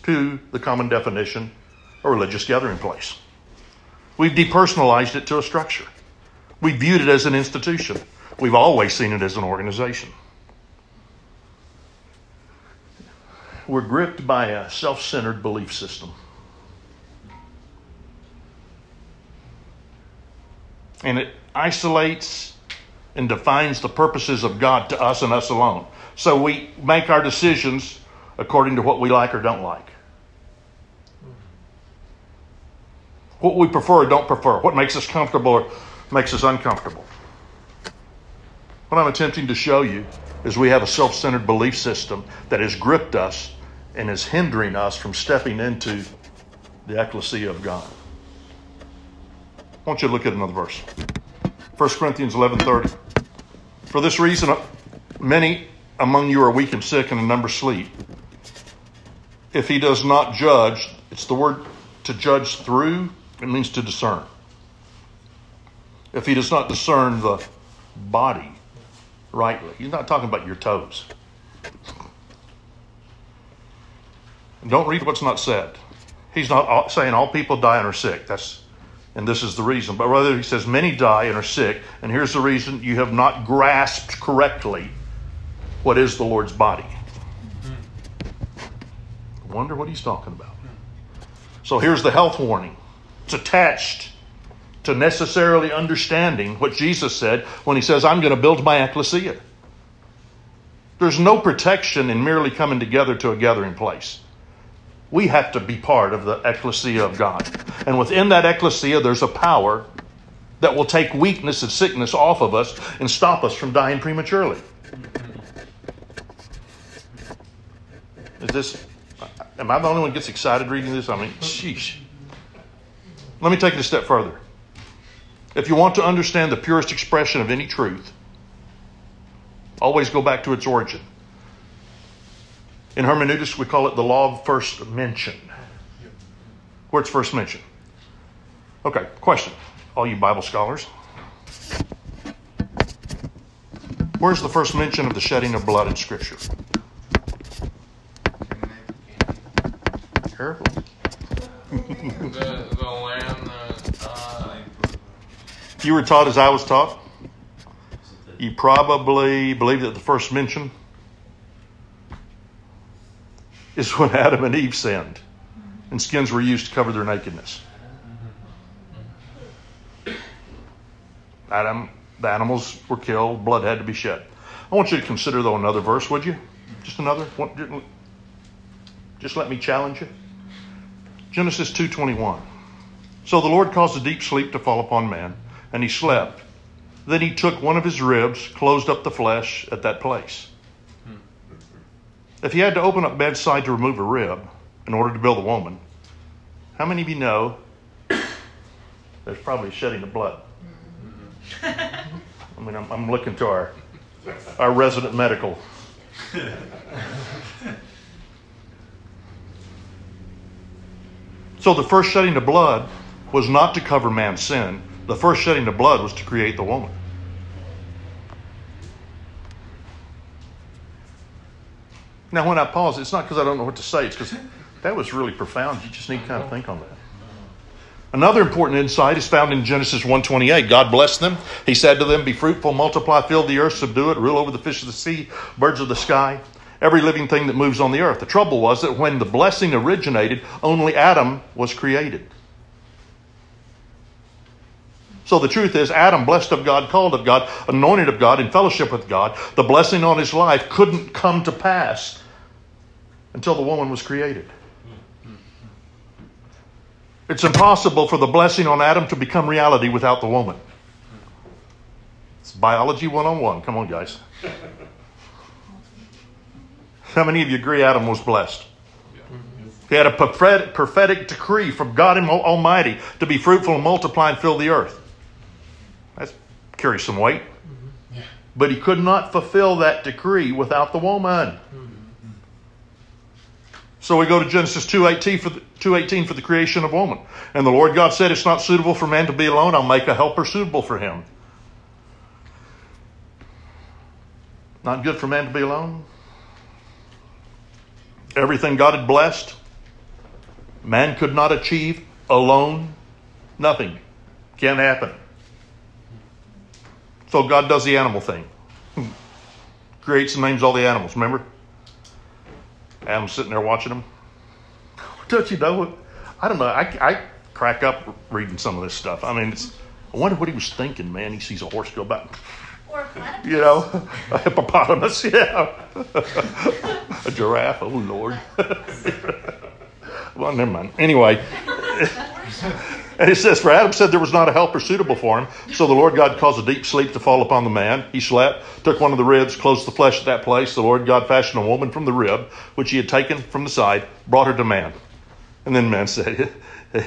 to 0.02 0.38
the 0.52 0.58
common 0.58 0.90
definition 0.90 1.50
a 2.04 2.10
religious 2.10 2.44
gathering 2.44 2.76
place. 2.76 3.18
We've 4.18 4.32
depersonalized 4.32 5.16
it 5.16 5.26
to 5.28 5.38
a 5.38 5.42
structure. 5.42 5.86
We've 6.60 6.78
viewed 6.78 7.00
it 7.00 7.08
as 7.08 7.24
an 7.24 7.34
institution. 7.34 7.96
We've 8.38 8.54
always 8.54 8.92
seen 8.92 9.12
it 9.12 9.22
as 9.22 9.38
an 9.38 9.44
organization. 9.44 10.10
We're 13.66 13.80
gripped 13.80 14.26
by 14.26 14.48
a 14.48 14.70
self 14.70 15.00
centered 15.00 15.42
belief 15.42 15.72
system. 15.72 16.12
And 21.02 21.18
it 21.18 21.28
isolates 21.54 22.53
and 23.16 23.28
defines 23.28 23.80
the 23.80 23.88
purposes 23.88 24.44
of 24.44 24.58
God 24.58 24.88
to 24.90 25.00
us 25.00 25.22
and 25.22 25.32
us 25.32 25.50
alone. 25.50 25.86
So 26.16 26.40
we 26.42 26.70
make 26.82 27.10
our 27.10 27.22
decisions 27.22 28.00
according 28.38 28.76
to 28.76 28.82
what 28.82 29.00
we 29.00 29.08
like 29.10 29.34
or 29.34 29.42
don't 29.42 29.62
like. 29.62 29.88
What 33.40 33.56
we 33.56 33.68
prefer 33.68 34.04
or 34.04 34.06
don't 34.06 34.26
prefer. 34.26 34.60
What 34.60 34.74
makes 34.74 34.96
us 34.96 35.06
comfortable 35.06 35.52
or 35.52 35.70
makes 36.10 36.32
us 36.34 36.42
uncomfortable. 36.42 37.04
What 38.88 38.98
I'm 38.98 39.08
attempting 39.08 39.46
to 39.48 39.54
show 39.54 39.82
you 39.82 40.06
is 40.44 40.56
we 40.56 40.68
have 40.68 40.82
a 40.82 40.86
self 40.86 41.14
centered 41.14 41.46
belief 41.46 41.76
system 41.76 42.24
that 42.48 42.60
has 42.60 42.76
gripped 42.76 43.14
us 43.14 43.52
and 43.94 44.10
is 44.10 44.24
hindering 44.26 44.76
us 44.76 44.96
from 44.96 45.14
stepping 45.14 45.60
into 45.60 46.04
the 46.86 47.00
ecclesia 47.00 47.50
of 47.50 47.62
God. 47.62 47.88
I 49.86 49.90
want 49.90 50.02
you 50.02 50.08
to 50.08 50.12
look 50.14 50.26
at 50.26 50.32
another 50.32 50.52
verse. 50.52 50.80
1 51.76 51.88
Corinthians 51.90 52.34
11:30. 52.34 53.03
For 53.94 54.00
this 54.00 54.18
reason, 54.18 54.50
uh, 54.50 54.60
many 55.20 55.68
among 56.00 56.28
you 56.28 56.42
are 56.42 56.50
weak 56.50 56.72
and 56.72 56.82
sick, 56.82 57.12
and 57.12 57.20
a 57.20 57.22
number 57.22 57.48
sleep. 57.48 57.86
If 59.52 59.68
he 59.68 59.78
does 59.78 60.04
not 60.04 60.34
judge, 60.34 60.90
it's 61.12 61.26
the 61.26 61.34
word 61.34 61.64
to 62.02 62.12
judge 62.12 62.56
through, 62.56 63.10
it 63.40 63.46
means 63.46 63.70
to 63.70 63.82
discern. 63.82 64.24
If 66.12 66.26
he 66.26 66.34
does 66.34 66.50
not 66.50 66.68
discern 66.68 67.20
the 67.20 67.46
body 67.94 68.56
rightly, 69.30 69.74
he's 69.78 69.92
not 69.92 70.08
talking 70.08 70.28
about 70.28 70.44
your 70.44 70.56
toes. 70.56 71.04
Don't 74.66 74.88
read 74.88 75.04
what's 75.04 75.22
not 75.22 75.38
said. 75.38 75.78
He's 76.34 76.50
not 76.50 76.68
uh, 76.68 76.88
saying 76.88 77.14
all 77.14 77.28
people 77.28 77.58
die 77.58 77.78
and 77.78 77.86
are 77.86 77.92
sick. 77.92 78.26
That's 78.26 78.63
and 79.14 79.28
this 79.28 79.42
is 79.42 79.56
the 79.56 79.62
reason. 79.62 79.96
But 79.96 80.08
rather, 80.08 80.36
he 80.36 80.42
says, 80.42 80.66
many 80.66 80.94
die 80.94 81.24
and 81.24 81.36
are 81.36 81.42
sick, 81.42 81.80
and 82.02 82.10
here's 82.10 82.32
the 82.32 82.40
reason 82.40 82.82
you 82.82 82.96
have 82.96 83.12
not 83.12 83.46
grasped 83.46 84.20
correctly 84.20 84.88
what 85.82 85.98
is 85.98 86.16
the 86.16 86.24
Lord's 86.24 86.52
body. 86.52 86.86
I 89.48 89.52
wonder 89.52 89.74
what 89.74 89.88
he's 89.88 90.00
talking 90.00 90.32
about. 90.32 90.54
So 91.62 91.78
here's 91.78 92.02
the 92.02 92.10
health 92.10 92.38
warning. 92.38 92.76
It's 93.24 93.34
attached 93.34 94.10
to 94.84 94.94
necessarily 94.94 95.72
understanding 95.72 96.58
what 96.58 96.74
Jesus 96.74 97.16
said 97.16 97.44
when 97.64 97.76
he 97.76 97.82
says, 97.82 98.04
I'm 98.04 98.20
going 98.20 98.34
to 98.34 98.40
build 98.40 98.62
my 98.62 98.82
ecclesia. 98.84 99.40
There's 100.98 101.18
no 101.18 101.40
protection 101.40 102.10
in 102.10 102.22
merely 102.22 102.50
coming 102.50 102.80
together 102.80 103.14
to 103.16 103.32
a 103.32 103.36
gathering 103.36 103.74
place. 103.74 104.20
We 105.14 105.28
have 105.28 105.52
to 105.52 105.60
be 105.60 105.76
part 105.76 106.12
of 106.12 106.24
the 106.24 106.40
ecclesia 106.44 107.04
of 107.04 107.16
God. 107.16 107.48
And 107.86 108.00
within 108.00 108.30
that 108.30 108.44
ecclesia, 108.44 108.98
there's 109.00 109.22
a 109.22 109.28
power 109.28 109.86
that 110.58 110.74
will 110.74 110.84
take 110.84 111.14
weakness 111.14 111.62
and 111.62 111.70
sickness 111.70 112.14
off 112.14 112.42
of 112.42 112.52
us 112.52 112.76
and 112.98 113.08
stop 113.08 113.44
us 113.44 113.54
from 113.54 113.72
dying 113.72 114.00
prematurely. 114.00 114.60
Is 118.40 118.48
this, 118.48 118.84
am 119.56 119.70
I 119.70 119.78
the 119.78 119.86
only 119.86 120.02
one 120.02 120.10
gets 120.10 120.28
excited 120.28 120.68
reading 120.68 120.92
this? 120.92 121.08
I 121.08 121.14
mean, 121.14 121.30
sheesh. 121.34 121.98
Let 123.40 123.50
me 123.50 123.56
take 123.56 123.74
it 123.74 123.78
a 123.78 123.84
step 123.84 124.02
further. 124.02 124.40
If 125.54 125.68
you 125.68 125.76
want 125.76 125.94
to 125.94 126.02
understand 126.04 126.50
the 126.50 126.56
purest 126.56 126.90
expression 126.90 127.40
of 127.40 127.52
any 127.52 127.68
truth, 127.68 128.12
always 129.80 130.10
go 130.10 130.20
back 130.20 130.42
to 130.42 130.52
its 130.52 130.66
origin. 130.66 131.02
In 132.96 133.04
hermeneutics, 133.04 133.58
we 133.58 133.66
call 133.66 133.88
it 133.88 133.96
the 133.96 134.04
law 134.04 134.32
of 134.32 134.44
first 134.44 134.86
mention. 134.86 135.34
Where 136.90 137.00
it's 137.00 137.10
first 137.10 137.34
mentioned. 137.34 137.64
Okay, 138.84 139.08
question. 139.20 139.52
All 139.96 140.06
you 140.06 140.16
Bible 140.16 140.42
scholars. 140.42 140.84
Where's 144.20 144.40
the 144.40 144.48
first 144.48 144.76
mention 144.76 145.06
of 145.06 145.14
the 145.14 145.20
shedding 145.20 145.54
of 145.54 145.66
blood 145.66 145.88
in 145.88 145.96
Scripture? 145.96 146.36
Careful. 150.36 150.66
the, 151.70 152.68
the 152.78 152.90
lamb 152.90 153.44
that 153.44 154.06
uh, 154.08 154.58
You 155.82 155.94
were 155.94 156.02
taught 156.02 156.28
as 156.28 156.38
I 156.38 156.48
was 156.48 156.64
taught. 156.64 157.00
You 158.38 158.52
probably 158.52 159.52
believe 159.52 159.80
that 159.80 159.94
the 159.94 160.00
first 160.00 160.32
mention 160.32 160.70
is 163.76 163.98
when 163.98 164.10
Adam 164.10 164.44
and 164.44 164.54
Eve 164.54 164.74
sinned 164.74 165.20
and 165.90 166.00
skins 166.00 166.32
were 166.32 166.40
used 166.40 166.66
to 166.66 166.74
cover 166.74 166.92
their 166.92 167.04
nakedness. 167.04 167.60
Adam, 171.50 171.88
the 172.20 172.28
animals 172.28 172.80
were 172.88 172.96
killed, 172.96 173.44
blood 173.44 173.62
had 173.62 173.78
to 173.78 173.84
be 173.84 173.92
shed. 173.92 174.22
I 174.72 174.74
want 174.74 174.90
you 174.90 174.98
to 174.98 175.06
consider, 175.06 175.42
though, 175.42 175.56
another 175.56 175.80
verse, 175.80 176.10
would 176.10 176.24
you? 176.24 176.36
Just 176.82 176.98
another? 176.98 177.26
Just 179.20 179.36
let 179.36 179.48
me 179.48 179.56
challenge 179.56 180.00
you. 180.00 180.08
Genesis 181.30 181.70
2:21. 181.70 182.40
So 183.24 183.40
the 183.40 183.48
Lord 183.48 183.72
caused 183.72 183.96
a 183.96 184.00
deep 184.00 184.22
sleep 184.22 184.52
to 184.52 184.58
fall 184.58 184.80
upon 184.80 185.08
man, 185.08 185.36
and 185.72 185.82
he 185.82 185.88
slept. 185.88 186.42
Then 187.06 187.20
he 187.20 187.34
took 187.34 187.62
one 187.62 187.76
of 187.76 187.84
his 187.84 188.02
ribs, 188.02 188.48
closed 188.48 188.88
up 188.88 189.04
the 189.04 189.10
flesh 189.10 189.66
at 189.70 189.82
that 189.82 190.00
place. 190.00 190.48
If 192.44 192.52
he 192.52 192.58
had 192.58 192.74
to 192.74 192.82
open 192.82 193.06
up 193.06 193.16
bedside 193.16 193.64
to 193.64 193.72
remove 193.72 193.98
a 193.98 194.02
rib 194.02 194.46
in 194.86 194.92
order 194.92 195.14
to 195.14 195.18
build 195.18 195.38
a 195.38 195.40
woman, 195.40 195.78
how 196.76 196.84
many 196.84 197.00
of 197.00 197.08
you 197.08 197.14
know 197.14 197.56
there's 199.24 199.38
probably 199.42 199.70
shedding 199.70 200.02
of 200.02 200.12
blood? 200.12 200.42
Mm-hmm. 201.62 202.16
I 202.58 202.60
mean, 202.60 202.76
I'm, 202.76 202.92
I'm 202.92 203.10
looking 203.10 203.34
to 203.36 203.46
our 203.46 203.72
our 204.58 204.72
resident 204.72 205.14
medical. 205.14 205.58
So 211.60 211.72
the 211.72 211.82
first 211.82 212.10
shedding 212.10 212.36
of 212.36 212.44
blood 212.44 212.90
was 213.32 213.48
not 213.48 213.74
to 213.74 213.80
cover 213.80 214.10
man's 214.10 214.42
sin. 214.42 214.82
The 215.06 215.16
first 215.16 215.40
shedding 215.40 215.66
of 215.66 215.78
blood 215.78 216.02
was 216.02 216.12
to 216.12 216.24
create 216.24 216.58
the 216.58 216.62
woman. 216.62 216.90
Now, 222.34 222.48
when 222.48 222.58
I 222.58 222.64
pause, 222.64 222.98
it's 222.98 223.12
not 223.12 223.22
because 223.22 223.38
I 223.38 223.44
don't 223.44 223.58
know 223.58 223.64
what 223.64 223.76
to 223.76 223.82
say. 223.84 224.06
It's 224.06 224.16
because 224.16 224.34
that 224.82 224.96
was 224.96 225.12
really 225.12 225.30
profound. 225.30 225.80
You 225.84 225.90
just 225.90 226.10
need 226.10 226.20
to 226.22 226.26
kind 226.26 226.42
of 226.42 226.50
think 226.50 226.68
on 226.68 226.80
that. 226.80 226.88
Another 228.12 228.42
important 228.42 228.80
insight 228.80 229.16
is 229.16 229.28
found 229.28 229.52
in 229.52 229.64
Genesis 229.64 230.04
1:28. 230.04 230.68
God 230.68 230.90
blessed 230.90 231.20
them. 231.20 231.38
He 231.64 231.76
said 231.76 232.00
to 232.00 232.04
them, 232.04 232.24
"Be 232.24 232.32
fruitful, 232.32 232.72
multiply, 232.72 233.22
fill 233.22 233.44
the 233.44 233.60
earth, 233.60 233.74
subdue 233.74 234.10
it, 234.10 234.18
rule 234.18 234.36
over 234.36 234.50
the 234.50 234.58
fish 234.58 234.82
of 234.82 234.86
the 234.86 234.92
sea, 234.92 235.28
birds 235.56 235.78
of 235.78 235.86
the 235.86 235.94
sky, 235.94 236.40
every 236.82 237.00
living 237.00 237.28
thing 237.28 237.46
that 237.46 237.54
moves 237.54 237.80
on 237.80 237.92
the 237.92 238.00
earth." 238.00 238.18
The 238.18 238.26
trouble 238.26 238.60
was 238.60 238.82
that 238.82 238.98
when 238.98 239.20
the 239.20 239.24
blessing 239.24 239.72
originated, 239.72 240.42
only 240.60 240.96
Adam 240.96 241.40
was 241.54 241.72
created. 241.72 242.26
So 245.24 245.38
the 245.38 245.48
truth 245.48 245.76
is, 245.76 245.92
Adam, 245.92 246.24
blessed 246.24 246.50
of 246.50 246.64
God, 246.64 246.90
called 246.90 247.14
of 247.14 247.24
God, 247.24 247.48
anointed 247.68 248.08
of 248.08 248.18
God, 248.18 248.40
in 248.40 248.50
fellowship 248.50 248.90
with 248.90 249.08
God, 249.08 249.36
the 249.54 249.62
blessing 249.62 250.02
on 250.02 250.18
his 250.18 250.34
life 250.34 250.68
couldn't 250.68 251.14
come 251.14 251.44
to 251.44 251.52
pass 251.52 252.18
until 253.34 253.54
the 253.54 253.62
woman 253.62 253.90
was 253.90 254.02
created. 254.02 254.48
It's 257.28 257.44
impossible 257.44 258.06
for 258.06 258.16
the 258.18 258.26
blessing 258.26 258.66
on 258.66 258.82
Adam 258.82 259.06
to 259.08 259.16
become 259.16 259.48
reality 259.48 259.88
without 259.88 260.20
the 260.20 260.28
woman. 260.28 260.56
It's 262.40 262.52
biology 262.52 263.06
101. 263.06 263.62
Come 263.62 263.76
on, 263.76 263.88
guys. 263.88 264.18
How 267.02 267.24
many 267.24 267.42
of 267.42 267.48
you 267.48 267.56
agree 267.56 267.82
Adam 267.82 268.06
was 268.06 268.20
blessed? 268.20 268.64
He 269.88 269.94
had 269.94 270.06
a 270.06 270.10
prophetic, 270.10 271.28
decree 271.28 271.70
from 271.70 271.94
God 271.94 272.18
Almighty 272.18 272.98
to 273.20 273.26
be 273.26 273.38
fruitful 273.38 273.74
and 273.74 273.84
multiply 273.84 274.30
and 274.30 274.38
fill 274.38 274.58
the 274.58 274.70
earth. 274.70 275.00
That 276.16 276.32
carries 276.76 277.04
some 277.04 277.16
weight. 277.16 277.42
Mm-hmm. 277.42 278.20
But 278.56 278.70
he 278.70 278.80
could 278.80 278.98
not 278.98 279.32
fulfill 279.32 279.76
that 279.76 280.04
decree 280.04 280.52
without 280.52 280.92
the 280.92 280.98
woman. 280.98 281.48
Mm-hmm. 281.48 281.83
So 284.04 284.18
we 284.18 284.26
go 284.26 284.42
to 284.42 284.46
Genesis 284.46 284.84
2.18 284.84 285.40
for, 285.40 285.48
the, 285.48 285.60
2.18 285.80 286.26
for 286.26 286.34
the 286.34 286.42
creation 286.42 286.84
of 286.84 286.92
woman. 286.92 287.20
And 287.54 287.66
the 287.66 287.70
Lord 287.70 287.94
God 287.94 288.12
said, 288.12 288.30
It's 288.30 288.44
not 288.44 288.60
suitable 288.60 288.94
for 288.94 289.06
man 289.06 289.24
to 289.28 289.32
be 289.32 289.46
alone. 289.46 289.74
I'll 289.74 289.82
make 289.82 290.06
a 290.08 290.14
helper 290.14 290.44
suitable 290.44 290.82
for 290.82 290.98
him. 290.98 291.24
Not 294.84 295.04
good 295.04 295.16
for 295.16 295.26
man 295.26 295.46
to 295.46 295.50
be 295.54 295.62
alone. 295.62 296.04
Everything 298.36 298.76
God 298.76 298.92
had 298.92 299.06
blessed, 299.06 299.54
man 300.82 301.16
could 301.16 301.34
not 301.34 301.50
achieve 301.50 302.04
alone. 302.28 302.92
Nothing. 303.58 303.98
Can't 304.58 304.78
happen. 304.78 305.14
So 307.30 307.48
God 307.48 307.70
does 307.70 307.86
the 307.86 307.96
animal 307.96 308.20
thing. 308.20 308.44
Creates 310.02 310.34
and 310.34 310.42
names 310.42 310.62
all 310.62 310.74
the 310.74 310.86
animals, 310.86 311.16
remember? 311.16 311.42
Adam's 313.06 313.32
sitting 313.32 313.50
there 313.50 313.60
watching 313.60 313.90
them. 313.90 314.04
Don't 315.28 315.50
you 315.50 315.56
know? 315.56 315.96
I 316.40 316.48
don't 316.48 316.58
know. 316.58 316.66
I, 316.66 316.82
I 317.00 317.22
crack 317.54 317.82
up 317.82 318.16
reading 318.30 318.58
some 318.58 318.76
of 318.76 318.82
this 318.82 318.94
stuff. 318.94 319.24
I 319.24 319.32
mean, 319.32 319.52
it's, 319.52 319.74
I 320.12 320.16
wonder 320.16 320.36
what 320.36 320.48
he 320.48 320.54
was 320.54 320.72
thinking, 320.72 321.12
man. 321.12 321.32
He 321.32 321.40
sees 321.40 321.62
a 321.62 321.66
horse 321.66 321.90
go 321.90 322.04
by. 322.04 322.26
Or 322.88 323.00
a 323.00 323.04
platypus. 323.06 323.50
You 323.50 323.58
know, 323.58 324.08
a 324.30 324.38
hippopotamus, 324.38 325.24
yeah. 325.24 325.74
a 327.26 327.30
giraffe, 327.30 327.82
oh 327.82 327.88
Lord. 327.88 328.38
well, 330.36 330.52
never 330.52 330.70
mind. 330.70 330.92
Anyway, 330.98 331.42
and 333.24 333.32
it 333.32 333.36
says, 333.36 333.58
For 333.58 333.70
Adam 333.70 333.94
said 333.94 334.12
there 334.12 334.20
was 334.20 334.34
not 334.34 334.50
a 334.50 334.52
helper 334.52 334.78
suitable 334.78 335.16
for 335.16 335.40
him. 335.40 335.48
So 335.72 335.86
the 335.86 335.94
Lord 335.94 336.14
God 336.14 336.36
caused 336.36 336.58
a 336.58 336.74
deep 336.74 336.84
sleep 336.84 337.14
to 337.14 337.18
fall 337.18 337.40
upon 337.40 337.64
the 337.64 337.70
man. 337.70 338.04
He 338.12 338.20
slept, 338.20 338.62
took 338.84 339.00
one 339.00 339.12
of 339.12 339.16
the 339.16 339.24
ribs, 339.24 339.56
closed 339.56 339.86
the 339.86 339.92
flesh 339.92 340.18
at 340.18 340.26
that 340.26 340.42
place. 340.42 340.74
The 340.74 340.82
Lord 340.82 341.06
God 341.06 341.26
fashioned 341.26 341.64
a 341.64 341.66
woman 341.66 341.90
from 341.90 342.04
the 342.04 342.12
rib, 342.12 342.50
which 342.74 342.90
he 342.90 342.98
had 342.98 343.08
taken 343.08 343.38
from 343.38 343.64
the 343.64 343.70
side, 343.70 344.06
brought 344.26 344.46
her 344.46 344.54
to 344.54 344.62
man. 344.62 344.92
And 345.64 345.74
then 345.74 345.88
man 345.88 346.06
said, 346.08 346.52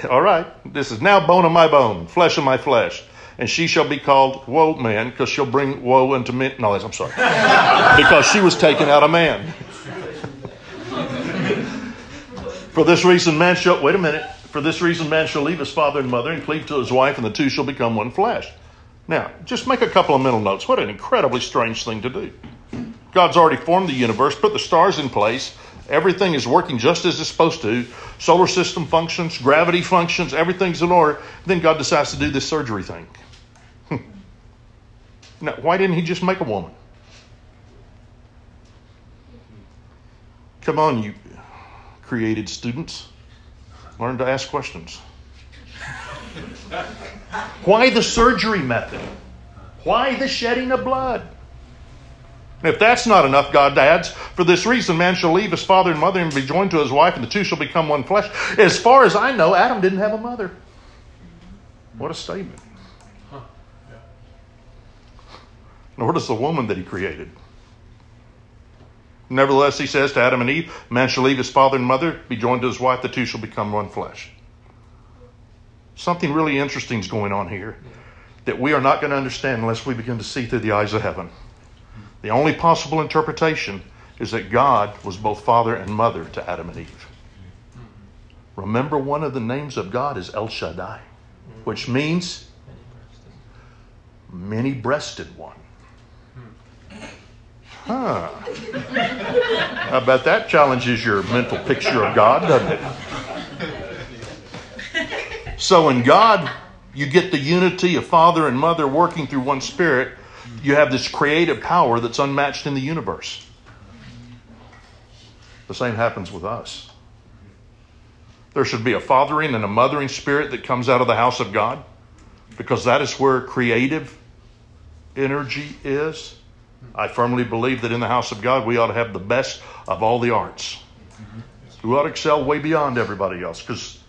All 0.10 0.24
right, 0.24 0.48
this 0.74 0.92
is 0.92 1.04
now 1.04 1.28
bone 1.28 1.46
of 1.46 1.52
my 1.52 1.68
bone, 1.68 2.08
flesh 2.08 2.40
of 2.40 2.44
my 2.44 2.58
flesh. 2.58 3.04
And 3.38 3.48
she 3.48 3.68
shall 3.68 3.88
be 3.88 4.00
called 4.00 4.48
woe 4.48 4.74
man, 4.74 5.12
because 5.12 5.30
she'll 5.30 5.46
bring 5.46 5.84
woe 5.84 6.16
into 6.16 6.34
men. 6.34 6.56
No, 6.58 6.74
I'm 6.74 6.94
sorry. 6.94 7.12
because 7.96 8.26
she 8.26 8.40
was 8.40 8.58
taken 8.58 8.90
out 8.90 9.04
of 9.04 9.12
man. 9.12 9.52
For 12.72 12.84
this 12.84 13.06
reason, 13.06 13.38
man 13.38 13.56
shall, 13.56 13.84
wait 13.84 13.94
a 13.94 14.00
minute. 14.00 14.28
For 14.51 14.62
this 14.62 14.82
reason, 14.82 15.10
man 15.10 15.27
shall 15.27 15.44
leave 15.44 15.60
his 15.60 15.72
father 15.72 16.00
and 16.00 16.10
mother 16.10 16.32
and 16.32 16.44
cleave 16.44 16.66
to 16.68 16.80
his 16.80 16.92
wife, 16.92 17.18
and 17.18 17.25
the 17.25 17.32
two 17.32 17.50
shall 17.50 17.66
become 17.66 17.96
one 17.96 18.12
flesh. 18.12 18.50
Now, 19.08 19.32
just 19.46 19.68
make 19.68 19.82
a 19.82 19.89
couple 19.89 20.16
of 20.16 20.22
mental 20.22 20.42
notes. 20.42 20.68
What 20.68 20.80
an 20.80 20.89
incredibly 20.89 21.39
strange 21.39 21.84
thing 21.84 22.01
to 22.01 22.10
do. 22.10 22.34
God's 23.13 23.38
already 23.38 23.58
formed 23.58 23.89
the 23.89 23.94
universe, 23.94 24.38
put 24.38 24.54
the 24.54 24.60
stars 24.60 25.00
in 25.00 25.10
place. 25.10 25.56
Everything 25.89 26.34
is 26.34 26.46
working 26.46 26.77
just 26.77 27.06
as 27.06 27.20
it's 27.20 27.30
supposed 27.30 27.62
to. 27.62 27.86
Solar 28.20 28.48
system 28.48 28.86
functions, 28.86 29.38
gravity 29.38 29.82
functions, 29.82 30.34
everything's 30.34 30.82
in 30.82 30.92
order. 30.92 31.22
Then 31.46 31.62
God 31.62 31.77
decides 31.77 32.12
to 32.12 32.20
do 32.20 32.30
this 32.30 32.48
surgery 32.48 32.84
thing. 32.84 33.08
Hmm. 33.88 33.98
Now, 35.39 35.54
why 35.62 35.77
didn't 35.77 35.96
He 35.96 36.01
just 36.01 36.24
make 36.24 36.42
a 36.42 36.44
woman? 36.44 36.72
Come 40.62 40.80
on, 40.80 41.01
you 41.01 41.13
created 42.01 42.50
students, 42.50 43.08
learn 44.00 44.18
to 44.18 44.25
ask 44.25 44.50
questions. 44.50 45.00
Why 47.63 47.89
the 47.89 48.04
surgery 48.04 48.62
method? 48.62 49.01
Why 49.84 50.16
the 50.16 50.27
shedding 50.27 50.72
of 50.72 50.84
blood? 50.84 51.27
If 52.63 52.80
that's 52.80 53.06
not 53.06 53.25
enough, 53.25 53.54
God 53.54 53.77
adds, 53.77 54.10
for 54.10 54.44
this 54.44 54.66
reason, 54.66 54.98
man 54.98 55.16
shall 55.16 55.32
leave 55.32 55.51
his 55.51 55.63
father 55.63 55.92
and 55.92 56.00
mother 56.00 56.20
and 56.20 56.34
be 56.34 56.46
joined 56.46 56.72
to 56.72 56.80
his 56.80 56.92
wife, 56.92 57.16
and 57.16 57.24
the 57.24 57.30
two 57.30 57.44
shall 57.44 57.60
become 57.60 57.88
one 57.88 58.04
flesh. 58.04 58.30
As 58.58 58.80
far 58.80 59.06
as 59.06 59.16
I 59.16 59.32
know, 59.32 59.54
Adam 59.54 59.80
didn't 59.80 60.00
have 60.00 60.13
a 60.13 60.18
mother. 60.18 60.51
What 61.98 62.10
a 62.10 62.16
statement. 62.16 62.60
Nor 65.98 66.13
does 66.13 66.27
the 66.27 66.36
woman 66.36 66.68
that 66.68 66.77
he 66.77 66.84
created. 66.84 67.30
Nevertheless, 69.29 69.77
he 69.77 69.88
says 69.88 70.13
to 70.13 70.22
Adam 70.22 70.41
and 70.41 70.50
Eve, 70.50 70.74
Man 70.89 71.10
shall 71.10 71.24
leave 71.24 71.38
his 71.38 71.50
father 71.50 71.77
and 71.77 71.86
mother, 71.86 72.22
be 72.29 72.38
joined 72.38 72.62
to 72.62 72.67
his 72.67 72.79
wife, 72.79 73.01
the 73.01 73.10
two 73.10 73.25
shall 73.25 73.41
become 73.41 73.72
one 73.72 73.89
flesh. 73.89 74.31
Something 75.96 76.34
really 76.34 76.57
interesting 76.57 77.00
is 77.00 77.07
going 77.07 77.34
on 77.34 77.50
here 77.50 77.77
that 78.46 78.60
we 78.60 78.72
are 78.72 78.79
not 78.79 79.01
going 79.01 79.12
to 79.12 79.17
understand 79.17 79.62
unless 79.62 79.86
we 79.86 79.93
begin 79.93 80.17
to 80.17 80.24
see 80.24 80.46
through 80.46 80.60
the 80.60 80.72
eyes 80.72 80.93
of 80.93 81.01
heaven. 81.01 81.29
The 82.22 82.29
only 82.29 82.53
possible 82.53 83.01
interpretation 83.01 83.81
is 84.19 84.31
that 84.31 84.50
God 84.50 85.03
was 85.03 85.17
both 85.17 85.43
father 85.43 85.75
and 85.75 85.91
mother 85.91 86.25
to 86.25 86.50
Adam 86.50 86.69
and 86.69 86.77
Eve. 86.77 87.07
Remember, 88.55 88.98
one 88.98 89.24
of 89.24 89.34
the 89.34 89.41
names 89.41 89.75
of 89.75 89.91
God 89.91 90.17
is 90.17 90.34
El 90.34 90.48
Shaddai, 90.48 91.01
which 91.65 91.89
means 91.89 92.50
many 94.31 94.74
breasted 94.74 95.38
one. 95.38 95.57
Huh. 97.88 98.29
I 99.89 100.03
bet 100.06 100.25
that 100.25 100.50
challenges 100.50 101.03
your 101.06 101.24
mental 101.24 101.58
picture 101.60 102.03
of 102.03 102.13
God, 102.13 102.41
doesn't 102.41 102.74
it? 102.74 102.82
So, 105.58 105.89
in 105.89 106.03
God, 106.03 106.51
you 106.94 107.08
get 107.08 107.32
the 107.32 107.39
unity 107.39 107.96
of 107.96 108.06
Father 108.06 108.48
and 108.48 108.60
Mother 108.60 108.88
working 108.88 109.25
through 109.25 109.39
one 109.39 109.62
Spirit. 109.62 110.17
You 110.62 110.75
have 110.75 110.91
this 110.91 111.08
creative 111.08 111.62
power 111.62 112.00
that's 112.00 112.20
unmatched 112.20 112.67
in 112.67 112.74
the 112.74 112.82
universe. 112.82 113.46
The 115.67 115.74
same 115.74 115.96
happens 115.96 116.32
with 116.32 116.44
us. 116.44 116.89
There 118.53 118.65
should 118.65 118.84
be 118.84 118.94
a 118.94 119.00
fathering 119.00 119.53
and 119.56 119.63
a 119.63 119.67
mothering 119.67 120.08
spirit 120.08 120.51
that 120.51 120.63
comes 120.63 120.89
out 120.89 121.00
of 121.01 121.08
the 121.08 121.15
house 121.15 121.39
of 121.39 121.53
God 121.53 121.84
because 122.58 122.86
that 122.86 123.01
is 123.01 123.20
where 123.20 123.41
creative 123.41 124.17
energy 125.15 125.75
is. 125.84 126.37
I 126.96 127.08
firmly 127.08 127.44
believe 127.44 127.82
that 127.82 127.91
in 127.91 128.00
the 128.00 128.08
house 128.08 128.32
of 128.32 128.41
God, 128.41 128.65
we 128.65 128.77
ought 128.77 128.88
to 128.88 128.94
have 128.94 129.13
the 129.13 129.20
best 129.20 129.62
of 129.88 130.01
all 130.01 130.20
the 130.20 130.32
arts. 130.32 130.77
We 131.84 131.91
ought 131.91 132.03
to 132.03 132.10
excel 132.10 132.44
way 132.44 132.60
beyond 132.60 132.98
everybody 132.98 133.44
else 133.44 133.62
because 133.62 134.00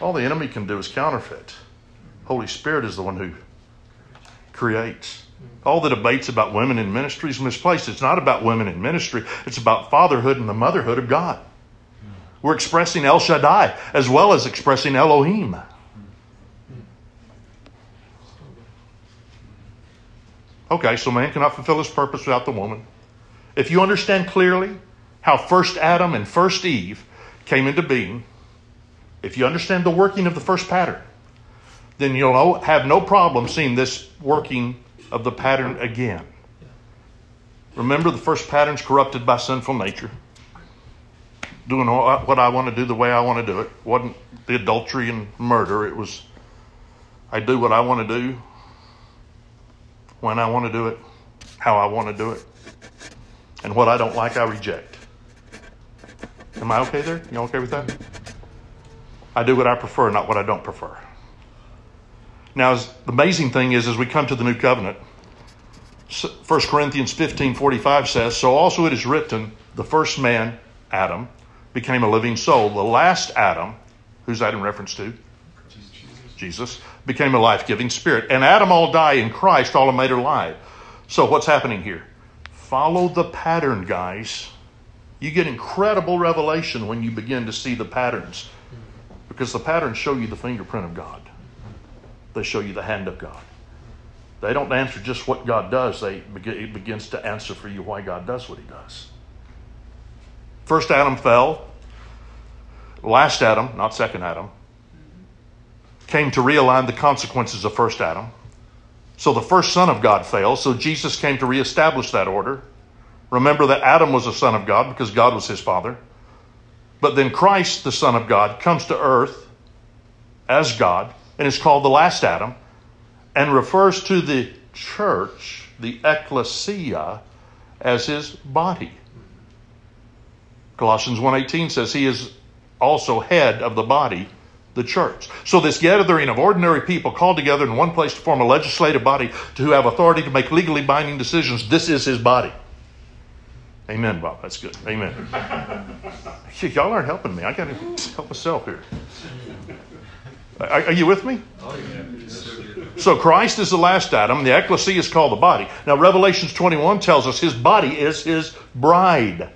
all 0.00 0.12
the 0.12 0.22
enemy 0.22 0.48
can 0.48 0.66
do 0.66 0.78
is 0.78 0.88
counterfeit. 0.88 1.54
Holy 2.24 2.46
Spirit 2.46 2.84
is 2.84 2.96
the 2.96 3.02
one 3.02 3.16
who 3.16 3.32
creates. 4.52 5.24
All 5.64 5.80
the 5.80 5.88
debates 5.88 6.28
about 6.28 6.54
women 6.54 6.78
in 6.78 6.92
ministry 6.92 7.30
is 7.30 7.40
misplaced. 7.40 7.88
It's 7.88 8.00
not 8.00 8.18
about 8.18 8.44
women 8.44 8.68
in 8.68 8.80
ministry, 8.80 9.24
it's 9.46 9.58
about 9.58 9.90
fatherhood 9.90 10.36
and 10.36 10.48
the 10.48 10.54
motherhood 10.54 10.98
of 10.98 11.08
God. 11.08 11.44
We're 12.42 12.54
expressing 12.54 13.04
El 13.04 13.20
Shaddai 13.20 13.76
as 13.94 14.08
well 14.08 14.34
as 14.34 14.46
expressing 14.46 14.96
Elohim. 14.96 15.56
Okay, 20.74 20.96
so 20.96 21.12
man 21.12 21.32
cannot 21.32 21.54
fulfill 21.54 21.78
his 21.78 21.86
purpose 21.86 22.26
without 22.26 22.44
the 22.46 22.50
woman. 22.50 22.84
If 23.54 23.70
you 23.70 23.80
understand 23.80 24.26
clearly 24.26 24.76
how 25.20 25.36
first 25.36 25.76
Adam 25.76 26.14
and 26.14 26.26
first 26.26 26.64
Eve 26.64 27.04
came 27.44 27.68
into 27.68 27.80
being, 27.80 28.24
if 29.22 29.38
you 29.38 29.46
understand 29.46 29.84
the 29.84 29.90
working 29.90 30.26
of 30.26 30.34
the 30.34 30.40
first 30.40 30.68
pattern, 30.68 31.00
then 31.98 32.16
you'll 32.16 32.54
have 32.54 32.86
no 32.86 33.00
problem 33.00 33.46
seeing 33.46 33.76
this 33.76 34.10
working 34.20 34.82
of 35.12 35.22
the 35.22 35.30
pattern 35.30 35.78
again. 35.78 36.26
Remember, 37.76 38.10
the 38.10 38.18
first 38.18 38.48
pattern's 38.48 38.82
corrupted 38.82 39.24
by 39.24 39.36
sinful 39.36 39.74
nature. 39.74 40.10
Doing 41.68 41.88
uh, 41.88 42.18
what 42.22 42.40
I 42.40 42.48
want 42.48 42.68
to 42.68 42.74
do 42.74 42.84
the 42.84 42.96
way 42.96 43.12
I 43.12 43.20
want 43.20 43.46
to 43.46 43.52
do 43.52 43.60
it. 43.60 43.70
wasn't 43.84 44.16
the 44.46 44.56
adultery 44.56 45.08
and 45.08 45.28
murder. 45.38 45.86
It 45.86 45.94
was 45.94 46.22
I 47.30 47.38
do 47.38 47.60
what 47.60 47.70
I 47.70 47.78
want 47.78 48.08
to 48.08 48.20
do 48.20 48.42
when 50.24 50.38
I 50.38 50.48
want 50.48 50.64
to 50.64 50.72
do 50.72 50.88
it, 50.88 50.98
how 51.58 51.76
I 51.76 51.84
want 51.84 52.08
to 52.08 52.16
do 52.16 52.30
it, 52.30 52.42
and 53.62 53.76
what 53.76 53.88
I 53.88 53.98
don't 53.98 54.16
like, 54.16 54.38
I 54.38 54.44
reject. 54.44 54.96
Am 56.56 56.72
I 56.72 56.78
okay 56.80 57.02
there? 57.02 57.20
You 57.30 57.40
okay 57.40 57.58
with 57.58 57.70
that? 57.72 57.94
I 59.36 59.42
do 59.42 59.54
what 59.54 59.66
I 59.66 59.74
prefer, 59.74 60.10
not 60.10 60.26
what 60.26 60.38
I 60.38 60.42
don't 60.42 60.64
prefer. 60.64 60.96
Now, 62.54 62.74
the 62.74 63.12
amazing 63.12 63.50
thing 63.50 63.72
is, 63.72 63.86
as 63.86 63.98
we 63.98 64.06
come 64.06 64.26
to 64.28 64.34
the 64.34 64.44
new 64.44 64.54
covenant, 64.54 64.96
1 66.46 66.60
Corinthians 66.62 67.12
15 67.12 67.54
45 67.54 68.08
says, 68.08 68.34
So 68.34 68.54
also 68.54 68.86
it 68.86 68.94
is 68.94 69.04
written, 69.04 69.52
the 69.74 69.84
first 69.84 70.18
man, 70.18 70.58
Adam, 70.90 71.28
became 71.74 72.02
a 72.02 72.08
living 72.08 72.36
soul. 72.36 72.70
The 72.70 72.82
last 72.82 73.30
Adam, 73.36 73.74
who's 74.24 74.38
that 74.38 74.54
in 74.54 74.62
reference 74.62 74.94
to? 74.94 75.12
Jesus. 76.36 76.80
Became 77.06 77.34
a 77.34 77.38
life 77.38 77.66
giving 77.66 77.90
spirit. 77.90 78.26
And 78.30 78.44
Adam 78.44 78.72
all 78.72 78.92
die 78.92 79.14
in 79.14 79.30
Christ, 79.30 79.74
all 79.74 79.88
are 79.88 79.92
made 79.92 80.10
alive. 80.10 80.56
So 81.08 81.24
what's 81.26 81.46
happening 81.46 81.82
here? 81.82 82.04
Follow 82.52 83.08
the 83.08 83.24
pattern, 83.24 83.84
guys. 83.84 84.48
You 85.20 85.30
get 85.30 85.46
incredible 85.46 86.18
revelation 86.18 86.86
when 86.86 87.02
you 87.02 87.10
begin 87.10 87.46
to 87.46 87.52
see 87.52 87.74
the 87.74 87.84
patterns 87.84 88.48
because 89.28 89.52
the 89.52 89.58
patterns 89.58 89.98
show 89.98 90.14
you 90.14 90.26
the 90.26 90.36
fingerprint 90.36 90.86
of 90.86 90.94
God, 90.94 91.20
they 92.34 92.42
show 92.42 92.60
you 92.60 92.72
the 92.72 92.82
hand 92.82 93.08
of 93.08 93.18
God. 93.18 93.42
They 94.40 94.52
don't 94.52 94.72
answer 94.72 95.00
just 95.00 95.26
what 95.26 95.46
God 95.46 95.70
does, 95.70 96.00
they, 96.00 96.22
it 96.44 96.72
begins 96.72 97.08
to 97.10 97.26
answer 97.26 97.54
for 97.54 97.68
you 97.68 97.82
why 97.82 98.02
God 98.02 98.26
does 98.26 98.48
what 98.48 98.58
he 98.58 98.64
does. 98.64 99.08
First 100.66 100.90
Adam 100.90 101.16
fell. 101.16 101.66
Last 103.02 103.42
Adam, 103.42 103.76
not 103.76 103.94
second 103.94 104.22
Adam, 104.22 104.50
came 106.06 106.30
to 106.32 106.40
realign 106.40 106.86
the 106.86 106.92
consequences 106.92 107.64
of 107.64 107.74
first 107.74 108.00
Adam. 108.00 108.26
So 109.16 109.32
the 109.32 109.42
first 109.42 109.72
son 109.72 109.88
of 109.88 110.02
God 110.02 110.26
fell, 110.26 110.56
so 110.56 110.74
Jesus 110.74 111.16
came 111.16 111.38
to 111.38 111.46
reestablish 111.46 112.10
that 112.10 112.28
order. 112.28 112.62
Remember 113.30 113.66
that 113.66 113.82
Adam 113.82 114.12
was 114.12 114.26
a 114.26 114.32
son 114.32 114.54
of 114.54 114.66
God 114.66 114.90
because 114.90 115.10
God 115.10 115.34
was 115.34 115.46
his 115.46 115.60
father. 115.60 115.96
But 117.00 117.16
then 117.16 117.30
Christ, 117.30 117.84
the 117.84 117.92
Son 117.92 118.14
of 118.14 118.28
God, 118.28 118.60
comes 118.60 118.86
to 118.86 118.98
earth 118.98 119.46
as 120.48 120.78
God 120.78 121.12
and 121.38 121.46
is 121.46 121.58
called 121.58 121.84
the 121.84 121.90
last 121.90 122.24
Adam 122.24 122.54
and 123.34 123.52
refers 123.52 124.04
to 124.04 124.20
the 124.20 124.50
church, 124.72 125.68
the 125.78 126.00
ecclesia, 126.04 127.20
as 127.80 128.06
his 128.06 128.30
body. 128.30 128.92
Colossians 130.76 131.20
1:18 131.20 131.70
says 131.70 131.92
he 131.92 132.06
is 132.06 132.32
also 132.80 133.20
head 133.20 133.62
of 133.62 133.74
the 133.74 133.82
body, 133.82 134.28
the 134.74 134.84
church. 134.84 135.28
So 135.44 135.60
this 135.60 135.78
gathering 135.78 136.28
of 136.28 136.38
ordinary 136.38 136.82
people 136.82 137.12
called 137.12 137.36
together 137.36 137.64
in 137.64 137.76
one 137.76 137.92
place 137.92 138.14
to 138.14 138.20
form 138.20 138.40
a 138.40 138.44
legislative 138.44 139.04
body 139.04 139.30
to 139.56 139.70
have 139.70 139.86
authority 139.86 140.22
to 140.22 140.30
make 140.30 140.50
legally 140.50 140.82
binding 140.82 141.16
decisions, 141.18 141.68
this 141.68 141.88
is 141.88 142.04
his 142.04 142.18
body. 142.18 142.52
Amen, 143.88 144.20
Bob. 144.20 144.40
That's 144.42 144.56
good. 144.56 144.76
Amen. 144.86 145.14
Y'all 146.60 146.92
aren't 146.92 147.06
helping 147.06 147.36
me. 147.36 147.42
I 147.42 147.52
got 147.52 147.68
to 147.68 147.74
help 148.14 148.30
myself 148.30 148.64
here. 148.64 148.80
Are, 150.60 150.92
you 150.92 151.04
with 151.04 151.24
me? 151.24 151.42
So 152.96 153.16
Christ 153.16 153.58
is 153.58 153.70
the 153.70 153.76
last 153.76 154.14
Adam. 154.14 154.44
The 154.44 154.56
ecclesia 154.56 154.98
is 154.98 155.08
called 155.08 155.32
the 155.32 155.36
body. 155.36 155.68
Now 155.86 155.96
Revelations 155.96 156.52
21 156.52 157.00
tells 157.00 157.26
us 157.26 157.40
his 157.40 157.52
body 157.52 157.88
is 157.88 158.22
his 158.22 158.56
bride. 158.74 159.50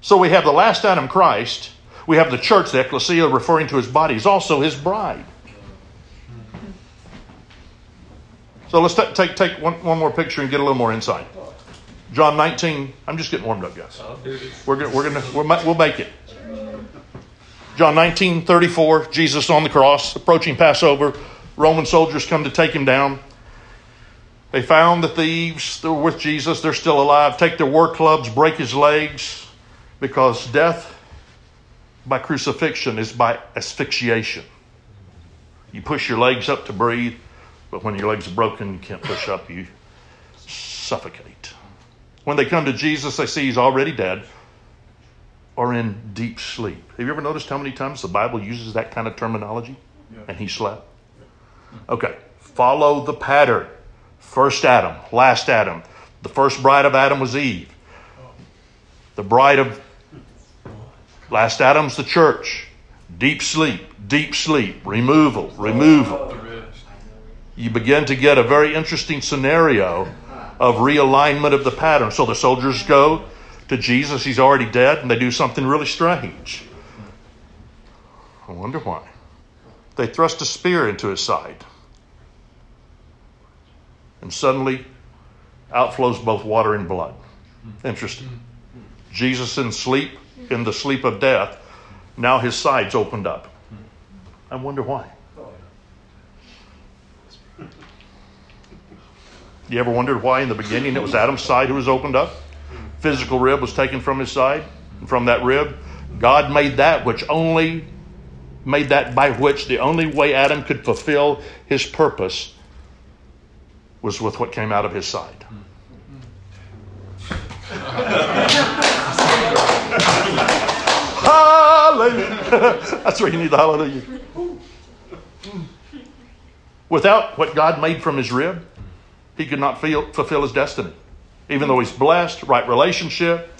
So 0.00 0.16
we 0.16 0.30
have 0.30 0.44
the 0.44 0.52
last 0.52 0.84
Adam, 0.84 1.08
Christ. 1.08 1.70
We 2.06 2.16
have 2.16 2.30
the 2.30 2.38
church, 2.38 2.70
the 2.70 2.80
ecclesia, 2.80 3.28
referring 3.28 3.66
to 3.68 3.76
his 3.76 3.88
body, 3.88 4.14
is 4.14 4.26
also 4.26 4.60
his 4.60 4.74
bride. 4.76 5.24
So 8.68 8.80
let's 8.80 8.94
t- 8.94 9.12
take, 9.14 9.36
take 9.36 9.60
one, 9.60 9.74
one 9.84 9.98
more 9.98 10.10
picture 10.10 10.40
and 10.42 10.50
get 10.50 10.60
a 10.60 10.62
little 10.62 10.76
more 10.76 10.92
insight. 10.92 11.26
John 12.12 12.36
19. 12.36 12.92
I'm 13.06 13.16
just 13.16 13.30
getting 13.30 13.46
warmed 13.46 13.64
up, 13.64 13.76
guys. 13.76 14.00
We're 14.66 14.76
gonna, 14.76 14.94
we're 14.94 15.02
gonna, 15.10 15.24
we're, 15.34 15.64
we'll 15.64 15.74
make 15.74 16.00
it. 16.00 16.08
John 17.76 17.94
19, 17.94 18.46
34, 18.46 19.06
Jesus 19.06 19.50
on 19.50 19.62
the 19.62 19.68
cross, 19.68 20.16
approaching 20.16 20.56
Passover. 20.56 21.12
Roman 21.56 21.84
soldiers 21.84 22.24
come 22.24 22.44
to 22.44 22.50
take 22.50 22.70
him 22.70 22.84
down. 22.84 23.18
They 24.52 24.62
found 24.62 25.04
the 25.04 25.08
thieves 25.08 25.80
that 25.82 25.92
were 25.92 26.02
with 26.02 26.18
Jesus. 26.18 26.62
They're 26.62 26.72
still 26.72 27.00
alive. 27.00 27.36
Take 27.36 27.58
their 27.58 27.66
war 27.66 27.94
clubs, 27.94 28.30
break 28.30 28.54
his 28.54 28.72
legs, 28.72 29.46
because 30.00 30.46
death 30.52 30.95
by 32.06 32.18
crucifixion 32.18 32.98
is 32.98 33.12
by 33.12 33.38
asphyxiation. 33.56 34.44
You 35.72 35.82
push 35.82 36.08
your 36.08 36.18
legs 36.18 36.48
up 36.48 36.66
to 36.66 36.72
breathe, 36.72 37.14
but 37.70 37.82
when 37.84 37.96
your 37.98 38.08
legs 38.08 38.28
are 38.28 38.34
broken, 38.34 38.72
you 38.72 38.78
can't 38.78 39.02
push 39.02 39.28
up, 39.28 39.50
you 39.50 39.66
suffocate. 40.36 41.52
When 42.24 42.36
they 42.36 42.44
come 42.46 42.64
to 42.66 42.72
Jesus, 42.72 43.16
they 43.16 43.26
see 43.26 43.46
he's 43.46 43.58
already 43.58 43.92
dead. 43.92 44.24
or 45.56 45.72
in 45.72 46.12
deep 46.12 46.38
sleep. 46.38 46.90
Have 46.90 47.00
you 47.06 47.10
ever 47.10 47.22
noticed 47.22 47.48
how 47.48 47.56
many 47.56 47.72
times 47.72 48.02
the 48.02 48.08
Bible 48.08 48.42
uses 48.42 48.74
that 48.74 48.90
kind 48.90 49.06
of 49.08 49.16
terminology? 49.16 49.74
And 50.28 50.36
he 50.36 50.48
slept. 50.48 50.86
Okay, 51.88 52.16
follow 52.38 53.04
the 53.04 53.14
pattern. 53.14 53.66
First 54.18 54.64
Adam, 54.64 54.96
last 55.12 55.48
Adam. 55.48 55.82
The 56.22 56.28
first 56.28 56.60
bride 56.62 56.84
of 56.84 56.94
Adam 56.94 57.20
was 57.20 57.34
Eve. 57.36 57.70
The 59.14 59.22
bride 59.22 59.58
of 59.58 59.80
last 61.30 61.60
Adam's 61.60 61.96
the 61.96 62.04
church. 62.04 62.66
Deep 63.18 63.42
sleep, 63.42 63.82
deep 64.08 64.34
sleep, 64.34 64.76
removal, 64.84 65.48
removal. 65.56 66.36
You 67.56 67.70
begin 67.70 68.04
to 68.06 68.16
get 68.16 68.36
a 68.36 68.42
very 68.42 68.74
interesting 68.74 69.22
scenario 69.22 70.12
of 70.58 70.76
realignment 70.76 71.54
of 71.54 71.64
the 71.64 71.70
pattern. 71.70 72.10
So 72.10 72.26
the 72.26 72.34
soldiers 72.34 72.82
go 72.82 73.24
to 73.68 73.76
Jesus, 73.76 74.24
he's 74.24 74.38
already 74.38 74.70
dead, 74.70 74.98
and 74.98 75.10
they 75.10 75.18
do 75.18 75.30
something 75.30 75.66
really 75.66 75.86
strange. 75.86 76.64
I 78.48 78.52
wonder 78.52 78.78
why. 78.78 79.08
They 79.96 80.06
thrust 80.06 80.42
a 80.42 80.44
spear 80.44 80.88
into 80.88 81.08
his 81.08 81.20
side. 81.20 81.64
And 84.20 84.32
suddenly, 84.32 84.84
out 85.72 85.94
flows 85.94 86.18
both 86.18 86.44
water 86.44 86.74
and 86.74 86.88
blood. 86.88 87.14
Interesting. 87.84 88.40
Jesus 89.12 89.58
in 89.58 89.72
sleep, 89.72 90.10
in 90.50 90.64
the 90.64 90.72
sleep 90.72 91.04
of 91.04 91.20
death, 91.20 91.58
now 92.16 92.38
his 92.38 92.54
sides 92.54 92.94
opened 92.94 93.26
up. 93.26 93.52
I 94.50 94.56
wonder 94.56 94.82
why. 94.82 95.10
You 99.68 99.80
ever 99.80 99.90
wondered 99.90 100.22
why 100.22 100.42
in 100.42 100.48
the 100.48 100.54
beginning 100.54 100.94
it 100.94 101.02
was 101.02 101.14
Adam's 101.14 101.42
side 101.42 101.68
who 101.68 101.74
was 101.74 101.88
opened 101.88 102.14
up? 102.14 102.32
Physical 103.00 103.40
rib 103.40 103.60
was 103.60 103.72
taken 103.74 104.00
from 104.00 104.20
his 104.20 104.30
side. 104.30 104.62
And 105.00 105.08
from 105.08 105.24
that 105.24 105.42
rib, 105.42 105.76
God 106.18 106.52
made 106.52 106.76
that 106.76 107.04
which 107.04 107.24
only 107.28 107.84
made 108.64 108.88
that 108.88 109.14
by 109.14 109.30
which 109.30 109.66
the 109.66 109.78
only 109.78 110.06
way 110.06 110.34
Adam 110.34 110.64
could 110.64 110.84
fulfill 110.84 111.40
his 111.66 111.86
purpose 111.86 112.52
was 114.02 114.20
with 114.20 114.40
what 114.40 114.52
came 114.52 114.72
out 114.72 114.84
of 114.84 114.92
his 114.92 115.06
side. 115.06 115.46
hallelujah. 121.26 122.48
That's 123.04 123.20
where 123.20 123.30
you 123.30 123.38
need 123.38 123.50
the 123.50 123.56
hallelujah. 123.56 124.02
Without 126.88 127.36
what 127.36 127.54
God 127.54 127.80
made 127.80 128.02
from 128.02 128.16
his 128.16 128.30
rib, 128.30 128.64
he 129.36 129.46
could 129.46 129.60
not 129.60 129.80
feel, 129.80 130.12
fulfill 130.12 130.42
his 130.42 130.52
destiny. 130.52 130.92
Even 131.48 131.68
though 131.68 131.78
he's 131.78 131.92
blessed, 131.92 132.44
right 132.44 132.68
relationship, 132.68 133.52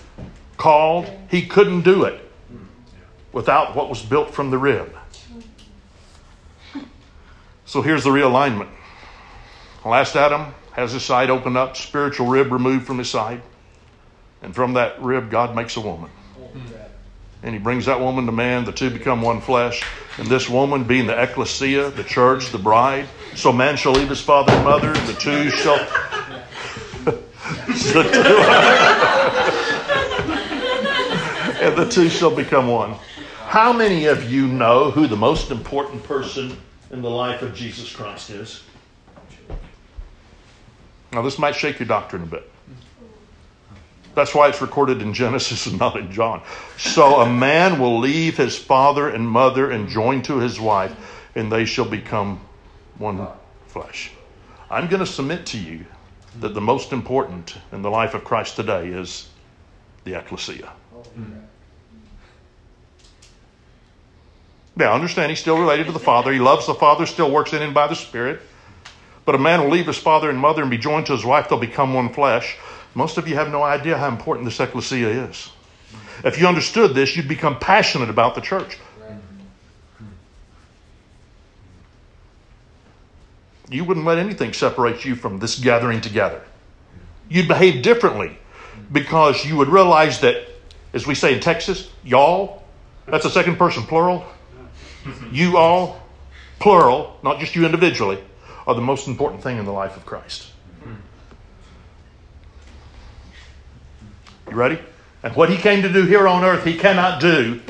called, 0.57 1.11
he 1.31 1.47
couldn't 1.47 1.83
do 1.83 2.05
it 2.05 2.21
without 3.33 3.77
what 3.77 3.89
was 3.89 4.03
built 4.03 4.33
from 4.33 4.51
the 4.51 4.59
rib. 4.59 4.97
So 7.67 7.83
here's 7.83 8.05
the 8.05 8.11
realignment. 8.11 8.71
Last 9.85 10.17
Adam 10.17 10.55
has 10.73 10.93
his 10.93 11.05
side 11.05 11.31
opened 11.31 11.57
up, 11.57 11.77
spiritual 11.77 12.27
rib 12.27 12.53
removed 12.53 12.87
from 12.87 12.99
his 12.99 13.11
side. 13.11 13.43
And 14.43 14.55
from 14.55 14.75
that 14.75 15.01
rib, 15.03 15.31
God 15.31 15.55
makes 15.55 15.77
a 15.77 15.81
woman. 15.81 16.11
And 17.47 17.55
he 17.55 17.61
brings 17.61 17.87
that 17.87 18.01
woman 18.01 18.27
to 18.27 18.33
man. 18.33 18.65
The 18.65 18.73
two 18.73 18.91
become 18.91 19.23
one 19.23 19.41
flesh. 19.41 19.85
And 20.19 20.27
this 20.27 20.51
woman, 20.51 20.83
being 20.83 21.07
the 21.07 21.23
ecclesia, 21.23 21.91
the 21.91 22.03
church, 22.03 22.51
the 22.51 22.59
bride, 22.59 23.07
so 23.37 23.53
man 23.53 23.77
shall 23.77 23.93
leave 23.93 24.09
his 24.09 24.21
father 24.21 24.53
and 24.53 24.65
mother, 24.65 24.93
the 24.93 25.13
two 25.13 25.51
shall. 25.51 25.77
the 27.05 27.13
two, 27.13 28.01
and 31.63 31.77
the 31.77 31.89
two 31.89 32.09
shall 32.09 32.35
become 32.35 32.67
one. 32.67 32.97
How 33.45 33.73
many 33.73 34.07
of 34.07 34.29
you 34.29 34.49
know 34.49 34.91
who 34.91 35.07
the 35.07 35.17
most 35.17 35.53
important 35.53 36.03
person 36.03 36.57
in 36.91 37.01
the 37.01 37.11
life 37.11 37.43
of 37.43 37.55
Jesus 37.55 37.95
Christ 37.95 38.31
is? 38.31 38.65
Now, 41.13 41.23
this 41.23 41.39
might 41.39 41.55
shake 41.55 41.79
your 41.79 41.87
doctrine 41.87 42.25
a 42.25 42.27
bit. 42.27 42.51
That's 44.17 44.35
why 44.35 44.49
it's 44.49 44.63
recorded 44.63 45.03
in 45.03 45.13
Genesis 45.13 45.67
and 45.67 45.79
not 45.79 45.97
in 45.97 46.11
John. 46.11 46.41
So 46.79 47.21
a 47.21 47.31
man 47.31 47.79
will 47.79 47.99
leave 47.99 48.39
his 48.39 48.57
father 48.57 49.11
and 49.11 49.29
mother 49.29 49.71
and 49.71 49.91
join 49.91 50.23
to 50.23 50.39
his 50.39 50.59
wife, 50.59 50.97
and 51.35 51.53
they 51.53 51.67
shall 51.67 51.85
become 51.85 52.41
one 52.97 53.29
flesh. 53.67 54.11
I'm 54.71 54.89
going 54.89 55.01
to 55.01 55.07
submit 55.07 55.45
to 55.47 55.59
you 55.59 55.85
that 56.41 56.55
the 56.55 56.63
most 56.63 56.95
important 56.95 57.59
in 57.73 57.83
the 57.83 57.91
life 57.91 58.15
of 58.15 58.25
Christ 58.25 58.57
today 58.57 58.89
is 58.89 59.29
the 60.05 60.19
ecclesia. 60.19 60.73
Now, 64.77 64.95
understand 64.95 65.31
he's 65.31 65.41
still 65.41 65.59
related 65.59 65.87
to 65.87 65.93
the 65.93 65.99
Father. 65.99 66.33
He 66.33 66.39
loves 66.39 66.67
the 66.67 66.75
Father, 66.75 67.05
still 67.05 67.31
works 67.31 67.53
in 67.53 67.61
him 67.61 67.75
by 67.75 67.87
the 67.87 67.95
Spirit. 67.95 68.41
But 69.27 69.35
a 69.35 69.39
man 69.39 69.63
will 69.63 69.71
leave 69.71 69.87
his 69.87 69.99
father 69.99 70.31
and 70.31 70.39
mother 70.39 70.63
and 70.63 70.71
be 70.71 70.79
joined 70.79 71.07
to 71.07 71.13
his 71.13 71.25
wife, 71.25 71.49
they'll 71.49 71.59
become 71.59 71.93
one 71.93 72.13
flesh. 72.13 72.57
Most 72.97 73.19
of 73.19 73.29
you 73.29 73.35
have 73.35 73.53
no 73.53 73.63
idea 73.63 73.99
how 73.99 74.09
important 74.09 74.47
this 74.47 74.59
ecclesia 74.59 75.29
is. 75.29 75.51
If 76.25 76.41
you 76.41 76.49
understood 76.49 76.95
this, 76.95 77.15
you'd 77.15 77.29
become 77.29 77.59
passionate 77.59 78.09
about 78.09 78.35
the 78.35 78.41
church. 78.41 78.79
You 83.69 83.85
wouldn't 83.85 84.07
let 84.07 84.17
anything 84.17 84.55
separate 84.55 85.05
you 85.05 85.15
from 85.15 85.39
this 85.41 85.59
gathering 85.59 86.01
together. 86.01 86.41
You'd 87.29 87.49
behave 87.49 87.83
differently 87.83 88.39
because 88.91 89.45
you 89.45 89.59
would 89.59 89.69
realize 89.69 90.21
that, 90.21 90.49
as 90.95 91.07
we 91.07 91.15
say 91.15 91.35
in 91.35 91.41
Texas, 91.41 91.91
y'all, 92.03 92.63
that's 93.05 93.27
a 93.27 93.31
second 93.31 93.57
person 93.59 93.83
plural. 93.83 94.25
You 95.31 95.59
all, 95.59 96.01
plural, 96.61 97.19
not 97.23 97.41
just 97.41 97.55
you 97.57 97.67
individually, 97.67 98.25
are 98.67 98.75
the 98.75 98.81
most 98.81 99.07
important 99.07 99.43
thing 99.43 99.59
in 99.59 99.67
the 99.67 99.73
life 99.73 99.99
of 99.99 100.07
Christ. 100.07 100.53
You 104.51 104.57
ready? 104.57 104.79
And 105.23 105.35
what 105.35 105.51
he 105.51 105.57
came 105.57 105.83
to 105.83 105.93
do 105.93 106.05
here 106.07 106.29
on 106.29 106.45
earth, 106.45 106.65
he 106.65 106.77
cannot 106.77 107.21
do 107.21 107.61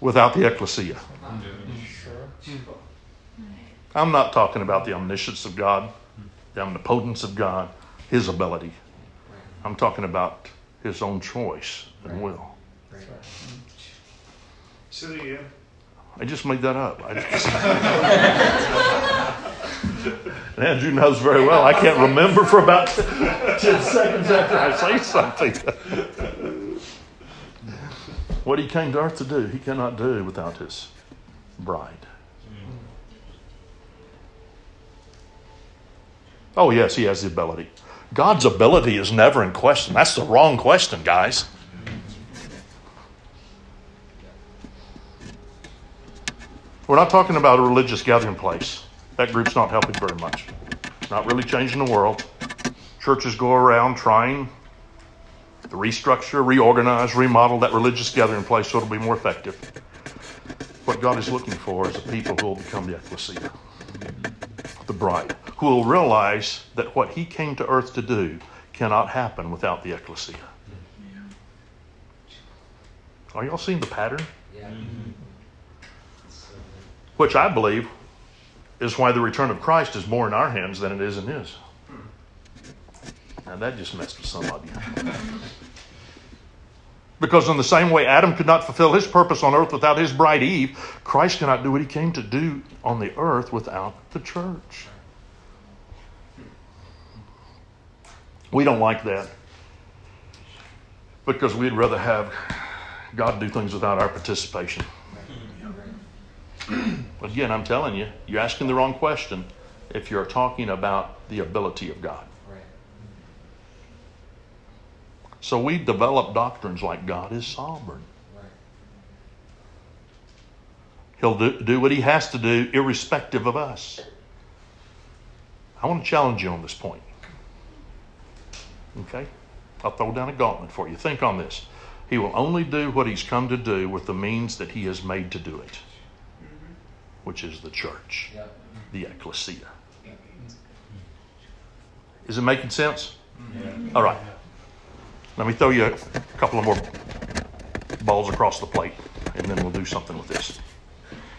without 0.00 0.34
the 0.34 0.46
ecclesia. 0.46 0.98
I'm 3.94 4.12
not 4.12 4.32
talking 4.32 4.62
about 4.62 4.84
the 4.84 4.92
omniscience 4.92 5.44
of 5.44 5.56
God, 5.56 5.92
the 6.54 6.60
omnipotence 6.60 7.24
of 7.24 7.34
God, 7.34 7.70
his 8.10 8.28
ability. 8.28 8.72
I'm 9.64 9.74
talking 9.74 10.04
about 10.04 10.48
his 10.82 11.02
own 11.02 11.20
choice 11.20 11.86
and 12.04 12.22
will. 12.22 12.54
Say 14.90 15.06
it 15.14 15.20
again. 15.20 15.50
I 16.18 16.24
just 16.24 16.44
made 16.46 16.62
that 16.62 16.76
up. 16.76 17.02
And 20.56 20.64
Andrew 20.64 20.90
knows 20.90 21.18
very 21.18 21.46
well. 21.46 21.64
I 21.64 21.74
can't 21.74 21.98
remember 21.98 22.44
for 22.44 22.60
about 22.60 22.88
10 22.88 23.58
seconds 23.82 24.30
after 24.30 24.56
I 24.56 24.74
say 24.74 24.98
something. 24.98 26.80
what 28.44 28.58
he 28.58 28.66
came 28.66 28.92
to 28.92 29.00
earth 29.00 29.16
to 29.18 29.24
do, 29.24 29.46
he 29.46 29.58
cannot 29.58 29.98
do 29.98 30.24
without 30.24 30.56
his 30.56 30.88
bride. 31.58 32.06
Oh, 36.56 36.70
yes, 36.70 36.96
he 36.96 37.04
has 37.04 37.20
the 37.20 37.28
ability. 37.28 37.68
God's 38.14 38.46
ability 38.46 38.96
is 38.96 39.12
never 39.12 39.44
in 39.44 39.52
question. 39.52 39.92
That's 39.92 40.14
the 40.14 40.22
wrong 40.24 40.56
question, 40.56 41.02
guys. 41.04 41.44
We're 46.88 46.96
not 46.96 47.10
talking 47.10 47.36
about 47.36 47.58
a 47.58 47.62
religious 47.62 48.02
gathering 48.02 48.36
place. 48.36 48.85
That 49.16 49.32
group's 49.32 49.56
not 49.56 49.70
helping 49.70 49.94
very 49.94 50.14
much. 50.16 50.44
Not 51.10 51.26
really 51.26 51.44
changing 51.44 51.84
the 51.84 51.90
world. 51.90 52.22
Churches 53.00 53.34
go 53.34 53.52
around 53.52 53.96
trying 53.96 54.48
to 55.70 55.76
restructure, 55.76 56.46
reorganize, 56.46 57.14
remodel 57.14 57.60
that 57.60 57.72
religious 57.72 58.12
gathering 58.14 58.44
place 58.44 58.68
so 58.68 58.78
it'll 58.78 58.90
be 58.90 58.98
more 58.98 59.14
effective. 59.14 59.56
What 60.84 61.00
God 61.00 61.18
is 61.18 61.30
looking 61.30 61.54
for 61.54 61.88
is 61.88 61.96
the 61.96 62.02
people 62.02 62.36
who 62.36 62.46
will 62.46 62.56
become 62.56 62.86
the 62.86 62.96
ecclesia, 62.96 63.50
the 64.86 64.92
bride, 64.92 65.34
who 65.56 65.66
will 65.66 65.84
realize 65.84 66.64
that 66.74 66.94
what 66.94 67.10
He 67.10 67.24
came 67.24 67.56
to 67.56 67.66
earth 67.66 67.94
to 67.94 68.02
do 68.02 68.38
cannot 68.72 69.08
happen 69.08 69.50
without 69.50 69.82
the 69.82 69.92
ecclesia. 69.92 70.36
Are 73.34 73.44
y'all 73.44 73.58
seeing 73.58 73.80
the 73.80 73.86
pattern? 73.86 74.24
Yeah. 74.56 74.70
Which 77.16 77.34
I 77.34 77.48
believe 77.52 77.88
is 78.80 78.98
why 78.98 79.12
the 79.12 79.20
return 79.20 79.50
of 79.50 79.60
Christ 79.60 79.96
is 79.96 80.06
more 80.06 80.26
in 80.26 80.34
our 80.34 80.50
hands 80.50 80.80
than 80.80 80.92
it 80.92 81.00
is 81.00 81.18
in 81.18 81.26
His. 81.26 81.56
Now 83.46 83.56
that 83.56 83.76
just 83.76 83.96
messed 83.96 84.18
with 84.18 84.26
some 84.26 84.44
of 84.50 84.64
you. 84.64 85.12
Because 87.20 87.48
in 87.48 87.56
the 87.56 87.64
same 87.64 87.90
way 87.90 88.06
Adam 88.06 88.34
could 88.34 88.46
not 88.46 88.64
fulfill 88.64 88.92
his 88.92 89.06
purpose 89.06 89.42
on 89.42 89.54
earth 89.54 89.72
without 89.72 89.96
his 89.96 90.12
bride 90.12 90.42
Eve, 90.42 90.76
Christ 91.02 91.38
cannot 91.38 91.62
do 91.62 91.72
what 91.72 91.80
he 91.80 91.86
came 91.86 92.12
to 92.12 92.22
do 92.22 92.62
on 92.84 93.00
the 93.00 93.16
earth 93.16 93.52
without 93.52 93.94
the 94.10 94.20
church. 94.20 94.86
We 98.52 98.64
don't 98.64 98.80
like 98.80 99.04
that. 99.04 99.30
Because 101.24 101.54
we'd 101.54 101.72
rather 101.72 101.98
have 101.98 102.32
God 103.14 103.40
do 103.40 103.48
things 103.48 103.72
without 103.72 103.98
our 103.98 104.08
participation. 104.08 104.84
Again, 107.22 107.50
I'm 107.50 107.64
telling 107.64 107.96
you, 107.96 108.08
you're 108.26 108.40
asking 108.40 108.66
the 108.66 108.74
wrong 108.74 108.94
question 108.94 109.44
if 109.90 110.10
you're 110.10 110.26
talking 110.26 110.68
about 110.68 111.28
the 111.28 111.40
ability 111.40 111.90
of 111.90 112.00
God. 112.02 112.24
Right. 112.50 112.60
So 115.40 115.60
we 115.60 115.78
develop 115.78 116.34
doctrines 116.34 116.82
like 116.82 117.06
God 117.06 117.32
is 117.32 117.46
sovereign. 117.46 118.02
Right. 118.34 118.44
He'll 121.20 121.38
do, 121.38 121.60
do 121.60 121.80
what 121.80 121.92
he 121.92 122.00
has 122.00 122.30
to 122.30 122.38
do, 122.38 122.68
irrespective 122.72 123.46
of 123.46 123.56
us. 123.56 124.00
I 125.82 125.86
want 125.86 126.02
to 126.04 126.08
challenge 126.08 126.42
you 126.42 126.50
on 126.50 126.62
this 126.62 126.74
point. 126.74 127.02
Okay? 129.02 129.26
I'll 129.84 129.90
throw 129.90 130.12
down 130.12 130.28
a 130.28 130.32
gauntlet 130.32 130.72
for 130.72 130.88
you. 130.88 130.96
Think 130.96 131.22
on 131.22 131.38
this. 131.38 131.66
He 132.08 132.18
will 132.18 132.32
only 132.34 132.64
do 132.64 132.90
what 132.90 133.06
he's 133.06 133.22
come 133.22 133.48
to 133.48 133.56
do 133.56 133.88
with 133.88 134.06
the 134.06 134.14
means 134.14 134.58
that 134.58 134.70
he 134.70 134.84
has 134.84 135.02
made 135.02 135.30
to 135.32 135.38
do 135.38 135.60
it, 135.60 135.78
which 137.26 137.42
is 137.42 137.58
the 137.58 137.70
church, 137.70 138.30
the 138.92 139.04
ecclesia. 139.04 139.66
Mm-hmm. 140.04 140.12
Is 142.28 142.38
it 142.38 142.42
making 142.42 142.70
sense? 142.70 143.16
All 143.96 144.02
right. 144.04 144.16
Let 145.36 145.48
me 145.48 145.52
throw 145.52 145.70
you 145.70 145.86
a 145.86 145.90
couple 146.38 146.60
of 146.60 146.64
more 146.64 146.78
balls 148.04 148.28
across 148.28 148.60
the 148.60 148.66
plate, 148.66 148.92
and 149.34 149.44
then 149.44 149.56
we'll 149.56 149.72
do 149.72 149.84
something 149.84 150.16
with 150.16 150.28
this. 150.28 150.60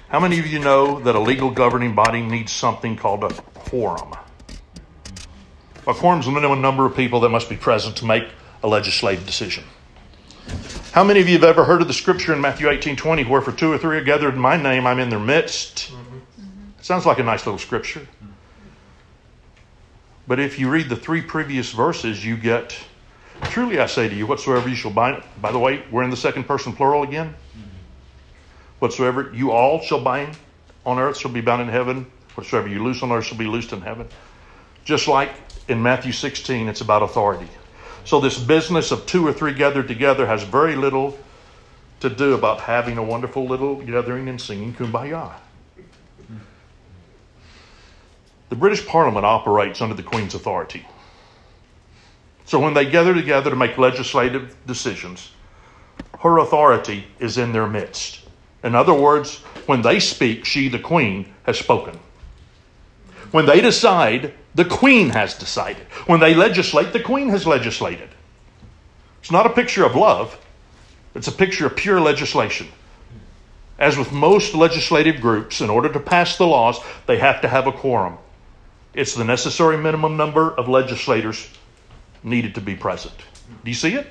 How 0.10 0.19
many 0.19 0.39
of 0.39 0.45
you 0.45 0.60
know 0.60 1.00
that 1.00 1.15
a 1.15 1.19
legal 1.19 1.50
governing 1.50 1.95
body 1.95 2.21
needs 2.21 2.52
something 2.52 2.97
called 2.97 3.23
a 3.23 3.30
quorum? 3.54 4.13
A 5.88 5.93
quorum 5.93 6.19
is 6.19 6.26
the 6.26 6.34
minimum 6.34 6.62
number 6.62 6.86
of 6.86 6.97
people 6.97 7.21
that 7.21 7.30
must 7.30 7.47
be 7.50 7.56
present 7.56 7.95
to 7.95 8.06
make 8.06 8.28
a 8.62 8.67
legislative 8.67 9.26
decision. 9.26 9.63
How 10.92 11.04
many 11.04 11.20
of 11.20 11.28
you 11.28 11.34
have 11.34 11.44
ever 11.44 11.64
heard 11.64 11.82
of 11.82 11.88
the 11.88 11.94
scripture 11.94 12.34
in 12.34 12.42
Matthew 12.42 12.70
18 12.70 12.96
20, 12.96 13.24
where 13.26 13.42
for 13.42 13.52
two 13.52 13.72
or 13.72 13.78
three 13.78 13.98
are 13.98 14.04
gathered 14.04 14.34
in 14.34 14.40
my 14.40 14.58
name, 14.58 14.88
I'm 14.88 15.00
in 15.00 15.10
their 15.10 15.20
midst? 15.20 15.92
Mm-hmm. 15.92 16.18
It 16.80 16.86
sounds 16.86 17.06
like 17.06 17.20
a 17.20 17.24
nice 17.24 17.46
little 17.46 17.60
scripture. 17.60 18.08
But 20.28 20.40
if 20.40 20.60
you 20.60 20.70
read 20.70 20.90
the 20.90 20.96
three 20.96 21.22
previous 21.22 21.72
verses, 21.72 22.26
you 22.26 22.36
get, 22.36 22.78
truly 23.44 23.80
I 23.80 23.86
say 23.86 24.10
to 24.10 24.16
you, 24.16 24.26
whatsoever 24.26 24.68
you 24.68 24.76
shall 24.76 24.92
bind, 24.92 25.24
by 25.42 25.52
the 25.52 25.60
way, 25.60 25.84
we're 25.92 26.04
in 26.04 26.10
the 26.10 26.18
second 26.18 26.46
person 26.46 26.74
plural 26.74 27.04
again. 27.04 27.30
Mm-hmm. 27.30 27.68
Whatsoever 28.80 29.32
you 29.34 29.52
all 29.52 29.82
shall 29.82 30.02
bind 30.02 30.36
on 30.86 31.00
earth 31.00 31.18
shall 31.18 31.32
be 31.32 31.42
bound 31.42 31.62
in 31.62 31.70
heaven. 31.70 32.08
Whatsoever 32.36 32.68
you 32.68 32.84
loose 32.84 33.04
on 33.04 33.12
earth 33.12 33.26
shall 33.26 33.38
be 33.38 33.46
loosed 33.46 33.72
in 33.72 33.82
heaven. 33.82 34.08
Just 34.84 35.08
like 35.08 35.32
in 35.68 35.84
Matthew 35.84 36.12
16, 36.12 36.68
it's 36.68 36.82
about 36.82 37.04
authority. 37.04 37.50
So 38.08 38.22
this 38.22 38.39
business 38.39 38.91
of 38.91 39.06
two 39.06 39.28
or 39.28 39.34
three 39.34 39.54
gathered 39.54 39.89
together 39.89 40.26
has 40.26 40.41
very 40.41 40.78
little 40.78 41.20
to 42.00 42.10
do 42.10 42.36
about 42.36 42.62
having 42.62 42.98
a 42.98 43.04
wonderful 43.04 43.46
little 43.46 43.82
gathering 43.82 44.30
and 44.30 44.39
singing 44.39 44.74
kumbaya. 44.74 45.34
The 48.48 48.56
British 48.56 48.88
Parliament 48.88 49.26
operates 49.26 49.82
under 49.82 49.93
the 49.93 50.04
Queen's 50.04 50.36
authority. 50.36 50.88
So 52.46 52.62
when 52.62 52.74
they 52.74 52.89
gather 52.89 53.13
together 53.13 53.50
to 53.50 53.58
make 53.58 53.78
legislative 53.78 54.56
decisions, 54.65 55.32
her 56.22 56.38
authority 56.38 57.08
is 57.20 57.38
in 57.38 57.52
their 57.52 57.67
midst. 57.67 58.22
In 58.63 58.74
other 58.74 58.93
words, 58.93 59.39
when 59.65 59.82
they 59.82 60.00
speak, 60.00 60.46
she, 60.46 60.70
the 60.70 60.80
Queen, 60.80 61.34
has 61.43 61.60
spoken. 61.60 62.00
When 63.32 63.46
they 63.46 63.60
decide, 63.60 64.34
the 64.58 64.65
Queen 64.65 65.10
has 65.10 65.36
decided. 65.36 65.86
When 66.08 66.20
they 66.20 66.34
legislate, 66.34 66.91
the 66.91 67.00
Queen 67.00 67.30
has 67.30 67.46
legislated. 67.46 68.10
It's 69.22 69.32
not 69.32 69.46
a 69.46 69.52
picture 69.52 69.86
of 69.86 69.96
love, 69.96 70.38
it's 71.13 71.28
a 71.28 71.32
picture 71.32 71.67
of 71.67 71.76
pure 71.76 72.02
legislation. 72.02 72.67
As 73.78 73.98
with 73.98 74.12
most 74.12 74.56
legislative 74.56 75.22
groups, 75.22 75.62
in 75.62 75.70
order 75.70 75.93
to 75.93 76.00
pass 76.00 76.38
the 76.38 76.48
laws, 76.48 76.80
they 77.06 77.20
have 77.20 77.41
to 77.41 77.48
have 77.48 77.67
a 77.67 77.72
quorum. 77.72 78.17
It's 78.96 79.13
the 79.13 79.24
necessary 79.24 79.78
minimum 79.78 80.17
number 80.17 80.50
of 80.50 80.67
legislators 80.67 81.48
needed 82.24 82.56
to 82.56 82.62
be 82.62 82.76
present. 82.76 83.13
Do 83.63 83.70
you 83.70 83.76
see 83.76 83.93
it? 83.93 84.08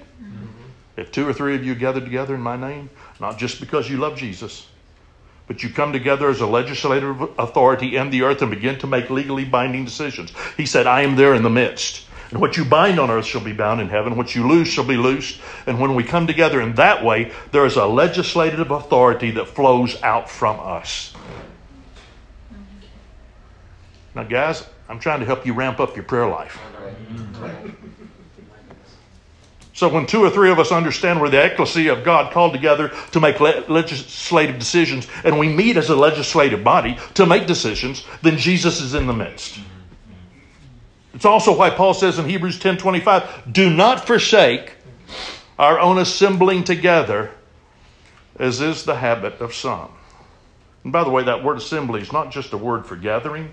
If 0.96 1.10
two 1.10 1.28
or 1.28 1.32
three 1.32 1.56
of 1.56 1.64
you 1.64 1.74
gathered 1.74 2.04
together 2.04 2.36
in 2.36 2.40
my 2.40 2.56
name, 2.56 2.88
not 3.20 3.36
just 3.36 3.58
because 3.58 3.90
you 3.90 3.96
love 3.96 4.16
Jesus, 4.16 4.68
but 5.46 5.62
you 5.62 5.70
come 5.70 5.92
together 5.92 6.28
as 6.28 6.40
a 6.40 6.46
legislative 6.46 7.20
authority 7.38 7.96
in 7.96 8.10
the 8.10 8.22
earth 8.22 8.42
and 8.42 8.50
begin 8.50 8.78
to 8.80 8.86
make 8.86 9.10
legally 9.10 9.44
binding 9.44 9.84
decisions. 9.84 10.32
He 10.56 10.66
said, 10.66 10.86
I 10.86 11.02
am 11.02 11.16
there 11.16 11.34
in 11.34 11.42
the 11.42 11.50
midst. 11.50 12.06
And 12.30 12.40
what 12.40 12.56
you 12.56 12.64
bind 12.64 12.98
on 12.98 13.10
earth 13.10 13.24
shall 13.24 13.44
be 13.44 13.52
bound 13.52 13.80
in 13.80 13.88
heaven. 13.88 14.16
What 14.16 14.34
you 14.34 14.48
loose 14.48 14.68
shall 14.68 14.84
be 14.84 14.96
loosed. 14.96 15.40
And 15.66 15.80
when 15.80 15.94
we 15.94 16.02
come 16.02 16.26
together 16.26 16.60
in 16.60 16.74
that 16.74 17.04
way, 17.04 17.30
there 17.52 17.64
is 17.64 17.76
a 17.76 17.86
legislative 17.86 18.72
authority 18.72 19.30
that 19.32 19.46
flows 19.46 20.02
out 20.02 20.28
from 20.28 20.58
us. 20.58 21.14
Now, 24.14 24.24
guys, 24.24 24.66
I'm 24.88 24.98
trying 24.98 25.20
to 25.20 25.26
help 25.26 25.46
you 25.46 25.52
ramp 25.52 25.78
up 25.78 25.94
your 25.94 26.04
prayer 26.04 26.26
life. 26.26 26.58
So 29.76 29.90
when 29.90 30.06
two 30.06 30.24
or 30.24 30.30
three 30.30 30.50
of 30.50 30.58
us 30.58 30.72
understand 30.72 31.20
we're 31.20 31.28
the 31.28 31.44
ecclesia 31.44 31.92
of 31.92 32.02
God 32.02 32.32
called 32.32 32.54
together 32.54 32.92
to 33.12 33.20
make 33.20 33.40
le- 33.40 33.62
legislative 33.68 34.58
decisions, 34.58 35.06
and 35.22 35.38
we 35.38 35.50
meet 35.50 35.76
as 35.76 35.90
a 35.90 35.94
legislative 35.94 36.64
body 36.64 36.96
to 37.12 37.26
make 37.26 37.46
decisions, 37.46 38.02
then 38.22 38.38
Jesus 38.38 38.80
is 38.80 38.94
in 38.94 39.06
the 39.06 39.12
midst. 39.12 39.58
It's 41.12 41.26
also 41.26 41.54
why 41.54 41.68
Paul 41.68 41.92
says 41.92 42.18
in 42.18 42.26
Hebrews 42.26 42.58
10 42.58 42.78
25, 42.78 43.52
do 43.52 43.68
not 43.68 44.06
forsake 44.06 44.72
our 45.58 45.78
own 45.78 45.98
assembling 45.98 46.64
together, 46.64 47.32
as 48.38 48.62
is 48.62 48.84
the 48.84 48.96
habit 48.96 49.42
of 49.42 49.54
some. 49.54 49.90
And 50.84 50.92
by 50.92 51.04
the 51.04 51.10
way, 51.10 51.24
that 51.24 51.44
word 51.44 51.58
assembly 51.58 52.00
is 52.00 52.14
not 52.14 52.30
just 52.30 52.54
a 52.54 52.58
word 52.58 52.86
for 52.86 52.96
gathering. 52.96 53.52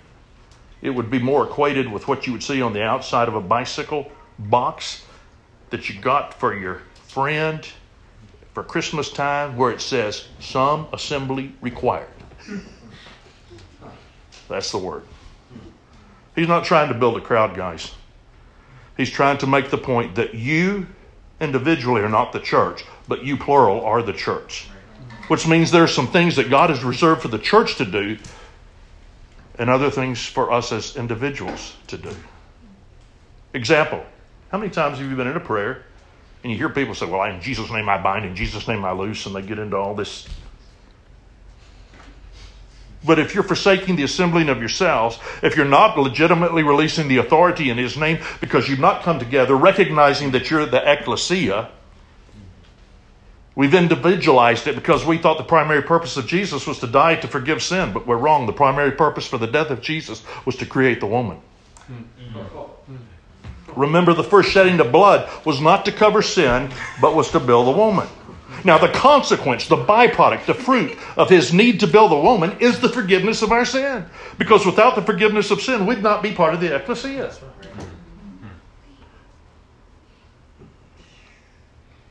It 0.82 0.92
would 0.92 1.12
be 1.12 1.20
more 1.20 1.46
equated 1.46 1.92
with 1.92 2.08
what 2.08 2.26
you 2.28 2.32
would 2.32 2.44
see 2.44 2.62
on 2.62 2.72
the 2.72 2.84
outside 2.84 3.28
of 3.28 3.36
a 3.36 3.42
bicycle 3.42 4.10
box 4.40 5.03
that 5.74 5.90
you 5.90 6.00
got 6.00 6.36
for 6.36 6.56
your 6.56 6.84
friend 7.08 7.68
for 8.54 8.62
Christmas 8.62 9.10
time, 9.10 9.58
where 9.58 9.72
it 9.72 9.82
says, 9.82 10.28
Some 10.40 10.86
assembly 10.94 11.56
required. 11.62 12.12
That's 14.48 14.72
the 14.72 14.78
word. 14.78 15.02
He's 16.36 16.48
not 16.48 16.64
trying 16.64 16.90
to 16.90 16.94
build 16.94 17.18
a 17.18 17.22
crowd, 17.22 17.56
guys. 17.56 17.92
He's 18.98 19.10
trying 19.10 19.40
to 19.40 19.48
make 19.48 19.72
the 19.72 19.80
point 19.80 20.14
that 20.14 20.36
you 20.36 20.86
individually 21.42 22.02
are 22.02 22.10
not 22.10 22.34
the 22.34 22.40
church, 22.40 22.86
but 23.08 23.26
you, 23.26 23.36
plural, 23.36 23.84
are 23.84 24.04
the 24.04 24.14
church. 24.14 24.68
Which 25.28 25.48
means 25.48 25.72
there 25.72 25.84
are 25.84 25.88
some 25.88 26.08
things 26.08 26.36
that 26.36 26.52
God 26.52 26.70
has 26.70 26.84
reserved 26.84 27.24
for 27.24 27.30
the 27.30 27.40
church 27.40 27.78
to 27.78 27.86
do 27.86 28.20
and 29.58 29.72
other 29.72 29.90
things 29.90 30.24
for 30.24 30.52
us 30.52 30.72
as 30.72 30.96
individuals 30.96 31.76
to 31.88 31.98
do. 31.98 32.16
Example 33.56 34.06
How 34.54 34.60
many 34.60 34.70
times 34.70 35.00
have 35.00 35.10
you 35.10 35.16
been 35.16 35.26
in 35.26 35.36
a 35.36 35.40
prayer 35.40 35.82
and 36.44 36.52
you 36.52 36.58
hear 36.60 36.70
people 36.70 36.94
say, 36.94 37.08
Well, 37.08 37.24
in 37.24 37.42
Jesus' 37.42 37.72
name 37.72 37.90
I 37.90 38.00
bind, 38.00 38.24
in 38.24 38.36
Jesus' 38.36 38.68
name 38.68 38.86
I 38.86 38.92
loose, 38.92 39.26
and 39.26 39.36
they 39.36 39.42
get 39.42 39.58
into 39.58 39.76
all 39.76 39.96
this. 39.96 40.28
But 43.04 43.18
if 43.18 43.34
you're 43.34 43.44
forsaking 43.44 43.96
the 43.96 44.04
assembling 44.04 44.50
of 44.50 44.60
yourselves, 44.60 45.18
if 45.42 45.58
you're 45.58 45.66
not 45.66 45.98
legitimately 45.98 46.62
releasing 46.62 47.08
the 47.08 47.18
authority 47.18 47.72
in 47.72 47.80
His 47.80 47.98
name 47.98 48.20
because 48.42 48.70
you've 48.70 48.78
not 48.78 49.02
come 49.02 49.18
together, 49.18 49.56
recognizing 49.56 50.30
that 50.32 50.52
you're 50.52 50.68
the 50.68 50.92
ecclesia, 50.92 51.72
We've 53.56 53.76
individualized 53.76 54.66
it 54.66 54.74
because 54.74 55.06
we 55.06 55.20
thought 55.20 55.38
the 55.38 55.44
primary 55.44 55.84
purpose 55.84 56.18
of 56.18 56.26
Jesus 56.26 56.66
was 56.66 56.80
to 56.80 56.88
die 56.88 57.16
to 57.18 57.28
forgive 57.28 57.62
sin, 57.62 57.94
but 57.94 58.08
we're 58.08 58.18
wrong. 58.18 58.48
The 58.48 58.54
primary 58.54 58.92
purpose 58.92 59.28
for 59.28 59.38
the 59.38 59.46
death 59.46 59.70
of 59.70 59.80
Jesus 59.80 60.24
was 60.44 60.56
to 60.56 60.66
create 60.66 61.00
the 61.00 61.06
woman. 61.06 61.40
Hmm. 61.86 61.94
Hmm. 61.94 62.73
Remember, 63.76 64.14
the 64.14 64.24
first 64.24 64.50
shedding 64.50 64.80
of 64.80 64.92
blood 64.92 65.30
was 65.46 65.62
not 65.62 65.86
to 65.86 65.92
cover 65.92 66.22
sin, 66.22 66.72
but 67.02 67.16
was 67.16 67.32
to 67.32 67.40
build 67.40 67.68
the 67.68 67.78
woman. 67.78 68.08
Now, 68.64 68.78
the 68.78 68.88
consequence, 68.88 69.68
the 69.68 69.76
byproduct, 69.76 70.46
the 70.46 70.54
fruit 70.54 70.98
of 71.18 71.30
his 71.30 71.54
need 71.54 71.80
to 71.82 71.88
build 71.88 72.12
the 72.12 72.20
woman 72.20 72.56
is 72.60 72.80
the 72.80 72.88
forgiveness 72.90 73.42
of 73.42 73.52
our 73.52 73.66
sin. 73.66 74.06
Because 74.38 74.66
without 74.66 74.96
the 74.96 75.02
forgiveness 75.02 75.52
of 75.52 75.62
sin, 75.62 75.86
we'd 75.86 76.02
not 76.02 76.24
be 76.24 76.32
part 76.32 76.54
of 76.54 76.62
the 76.62 76.74
ecclesia. 76.76 77.34